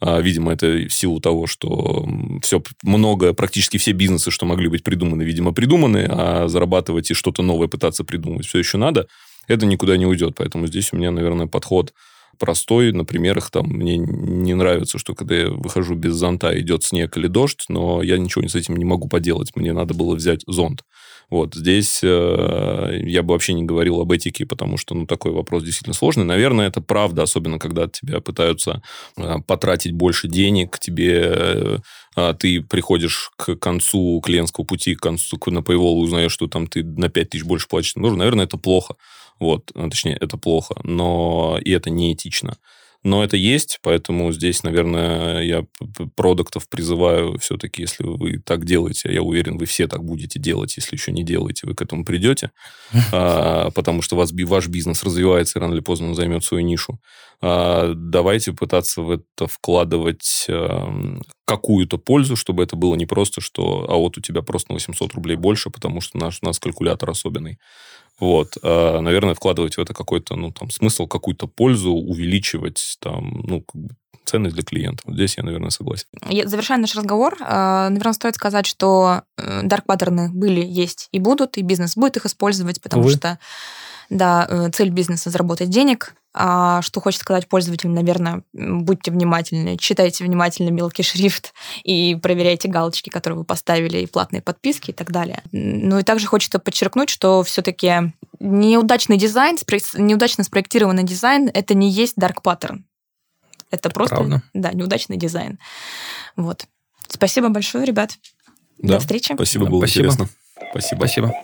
видимо, 0.00 0.52
это 0.52 0.66
в 0.66 0.92
силу 0.92 1.20
того, 1.20 1.46
что 1.46 2.06
все 2.42 2.62
многое, 2.82 3.32
практически 3.32 3.78
все 3.78 3.92
бизнесы, 3.92 4.30
что 4.30 4.46
могли 4.46 4.68
быть 4.68 4.84
придуманы, 4.84 5.22
видимо, 5.22 5.52
придуманы, 5.52 6.06
а 6.08 6.48
зарабатывать 6.48 7.10
и 7.10 7.14
что-то 7.14 7.42
новое 7.42 7.68
пытаться 7.68 8.04
придумать 8.04 8.46
все 8.46 8.58
еще 8.58 8.78
надо, 8.78 9.06
это 9.48 9.66
никуда 9.66 9.96
не 9.96 10.06
уйдет. 10.06 10.34
Поэтому 10.36 10.66
здесь 10.66 10.92
у 10.92 10.96
меня, 10.96 11.10
наверное, 11.10 11.46
подход 11.46 11.92
простой. 12.38 12.92
На 12.92 13.04
примерах 13.04 13.50
там 13.50 13.66
мне 13.66 13.96
не 13.96 14.54
нравится, 14.54 14.98
что 14.98 15.14
когда 15.14 15.36
я 15.36 15.48
выхожу 15.48 15.94
без 15.94 16.14
зонта, 16.14 16.58
идет 16.58 16.82
снег 16.82 17.16
или 17.16 17.26
дождь, 17.26 17.64
но 17.68 18.02
я 18.02 18.18
ничего 18.18 18.46
с 18.46 18.54
этим 18.54 18.76
не 18.76 18.84
могу 18.84 19.08
поделать. 19.08 19.54
Мне 19.54 19.72
надо 19.72 19.94
было 19.94 20.14
взять 20.14 20.42
зонт. 20.46 20.82
Вот 21.34 21.56
здесь 21.56 21.98
э, 22.04 23.00
я 23.02 23.24
бы 23.24 23.32
вообще 23.32 23.54
не 23.54 23.64
говорил 23.64 24.00
об 24.00 24.12
этике, 24.12 24.46
потому 24.46 24.76
что 24.76 24.94
ну, 24.94 25.04
такой 25.04 25.32
вопрос 25.32 25.64
действительно 25.64 25.92
сложный. 25.92 26.22
Наверное, 26.22 26.68
это 26.68 26.80
правда, 26.80 27.24
особенно 27.24 27.58
когда 27.58 27.88
тебя 27.88 28.20
пытаются 28.20 28.82
э, 29.16 29.38
потратить 29.44 29.94
больше 29.94 30.28
денег, 30.28 30.78
тебе 30.78 31.80
э, 32.14 32.34
ты 32.38 32.62
приходишь 32.62 33.32
к 33.34 33.56
концу 33.56 34.22
клиентского 34.24 34.64
пути, 34.64 34.94
к 34.94 35.00
концу 35.00 35.36
на 35.46 35.58
Paywall, 35.58 35.96
узнаешь, 35.96 36.30
что 36.30 36.46
там 36.46 36.68
ты 36.68 36.84
на 36.84 37.08
5 37.08 37.30
тысяч 37.30 37.42
больше 37.42 37.66
платишь, 37.66 37.96
нужно, 37.96 38.18
наверное, 38.18 38.44
это 38.44 38.56
плохо. 38.56 38.94
Вот, 39.40 39.72
ну, 39.74 39.90
точнее, 39.90 40.16
это 40.20 40.38
плохо, 40.38 40.76
но 40.84 41.58
и 41.60 41.72
это 41.72 41.90
неэтично. 41.90 42.58
Но 43.04 43.22
это 43.22 43.36
есть, 43.36 43.80
поэтому 43.82 44.32
здесь, 44.32 44.62
наверное, 44.62 45.42
я 45.42 45.66
продуктов 46.16 46.66
призываю 46.70 47.38
все-таки, 47.38 47.82
если 47.82 48.02
вы 48.02 48.38
так 48.38 48.64
делаете, 48.64 49.12
я 49.12 49.20
уверен, 49.20 49.58
вы 49.58 49.66
все 49.66 49.86
так 49.86 50.02
будете 50.02 50.40
делать, 50.40 50.74
если 50.78 50.96
еще 50.96 51.12
не 51.12 51.22
делаете, 51.22 51.66
вы 51.66 51.74
к 51.74 51.82
этому 51.82 52.02
придете, 52.06 52.50
а, 53.12 53.70
потому 53.72 54.00
что 54.00 54.16
вас, 54.16 54.32
ваш 54.32 54.68
бизнес 54.68 55.04
развивается, 55.04 55.58
и 55.58 55.60
рано 55.60 55.74
или 55.74 55.80
поздно 55.80 56.08
он 56.08 56.14
займет 56.14 56.44
свою 56.44 56.64
нишу. 56.64 56.98
А, 57.42 57.92
давайте 57.94 58.54
пытаться 58.54 59.02
в 59.02 59.10
это 59.10 59.46
вкладывать 59.48 60.46
какую-то 61.44 61.98
пользу, 61.98 62.36
чтобы 62.36 62.62
это 62.62 62.74
было 62.74 62.94
не 62.94 63.04
просто, 63.04 63.42
что 63.42 63.84
а 63.86 63.96
вот 63.96 64.16
у 64.16 64.22
тебя 64.22 64.40
просто 64.40 64.72
на 64.72 64.76
800 64.76 65.12
рублей 65.12 65.36
больше, 65.36 65.68
потому 65.68 66.00
что 66.00 66.16
наш, 66.16 66.38
у 66.40 66.46
нас 66.46 66.58
калькулятор 66.58 67.10
особенный. 67.10 67.58
Вот, 68.20 68.56
а, 68.62 69.00
наверное, 69.00 69.34
вкладывать 69.34 69.76
в 69.76 69.80
это 69.80 69.92
какой-то, 69.92 70.36
ну, 70.36 70.52
там, 70.52 70.70
смысл, 70.70 71.06
какую-то 71.06 71.46
пользу, 71.46 71.92
увеличивать, 71.92 72.96
там, 73.00 73.42
ну, 73.44 73.64
ценность 74.24 74.54
для 74.54 74.64
клиента. 74.64 75.02
Вот 75.04 75.16
здесь 75.16 75.36
я, 75.36 75.42
наверное, 75.42 75.70
согласен. 75.70 76.06
Завершая 76.44 76.78
наш 76.78 76.94
разговор, 76.94 77.36
а, 77.40 77.88
наверное, 77.90 78.14
стоит 78.14 78.36
сказать, 78.36 78.66
что 78.66 79.22
dark 79.38 79.84
э, 79.86 80.28
были, 80.30 80.64
есть 80.64 81.08
и 81.12 81.18
будут, 81.18 81.58
и 81.58 81.62
бизнес 81.62 81.96
будет 81.96 82.16
их 82.16 82.26
использовать, 82.26 82.80
потому 82.80 83.04
Увы. 83.04 83.12
что 83.12 83.38
да, 84.10 84.46
э, 84.48 84.70
цель 84.70 84.90
бизнеса 84.90 85.30
заработать 85.30 85.70
денег, 85.70 86.14
А, 86.36 86.82
что 86.82 87.00
хочет 87.00 87.20
сказать 87.20 87.48
пользователям, 87.48 87.94
наверное, 87.94 88.42
будьте 88.52 89.12
внимательны, 89.12 89.76
читайте 89.76 90.24
внимательно 90.24 90.70
мелкий 90.70 91.04
шрифт 91.04 91.54
и 91.84 92.16
проверяйте 92.16 92.68
галочки, 92.68 93.08
которые 93.08 93.38
вы 93.38 93.44
поставили, 93.44 93.98
и 93.98 94.06
платные 94.06 94.42
подписки 94.42 94.90
и 94.90 94.92
так 94.92 95.12
далее. 95.12 95.42
Ну 95.52 96.00
и 96.00 96.02
также 96.02 96.26
хочется 96.26 96.58
подчеркнуть, 96.58 97.08
что 97.08 97.44
все-таки 97.44 98.12
неудачный 98.40 99.16
дизайн, 99.16 99.56
неудачно 99.94 100.42
спроектированный 100.42 101.04
дизайн– 101.04 101.48
это 101.54 101.74
не 101.74 101.88
есть 101.88 102.18
dark 102.18 102.42
pattern. 102.42 102.82
Это 103.70 103.90
просто 103.90 104.16
Правда. 104.16 104.42
да, 104.54 104.72
неудачный 104.72 105.16
дизайн. 105.16 105.58
Вот. 106.36 106.66
Спасибо 107.08 107.48
большое, 107.48 107.84
ребят. 107.84 108.18
Да, 108.78 108.94
До 108.94 109.00
встречи. 109.00 109.34
Спасибо, 109.34 109.66
было 109.66 109.86
спасибо. 109.86 110.06
интересно. 110.06 110.28
Спасибо. 110.72 110.98
Спасибо. 110.98 111.34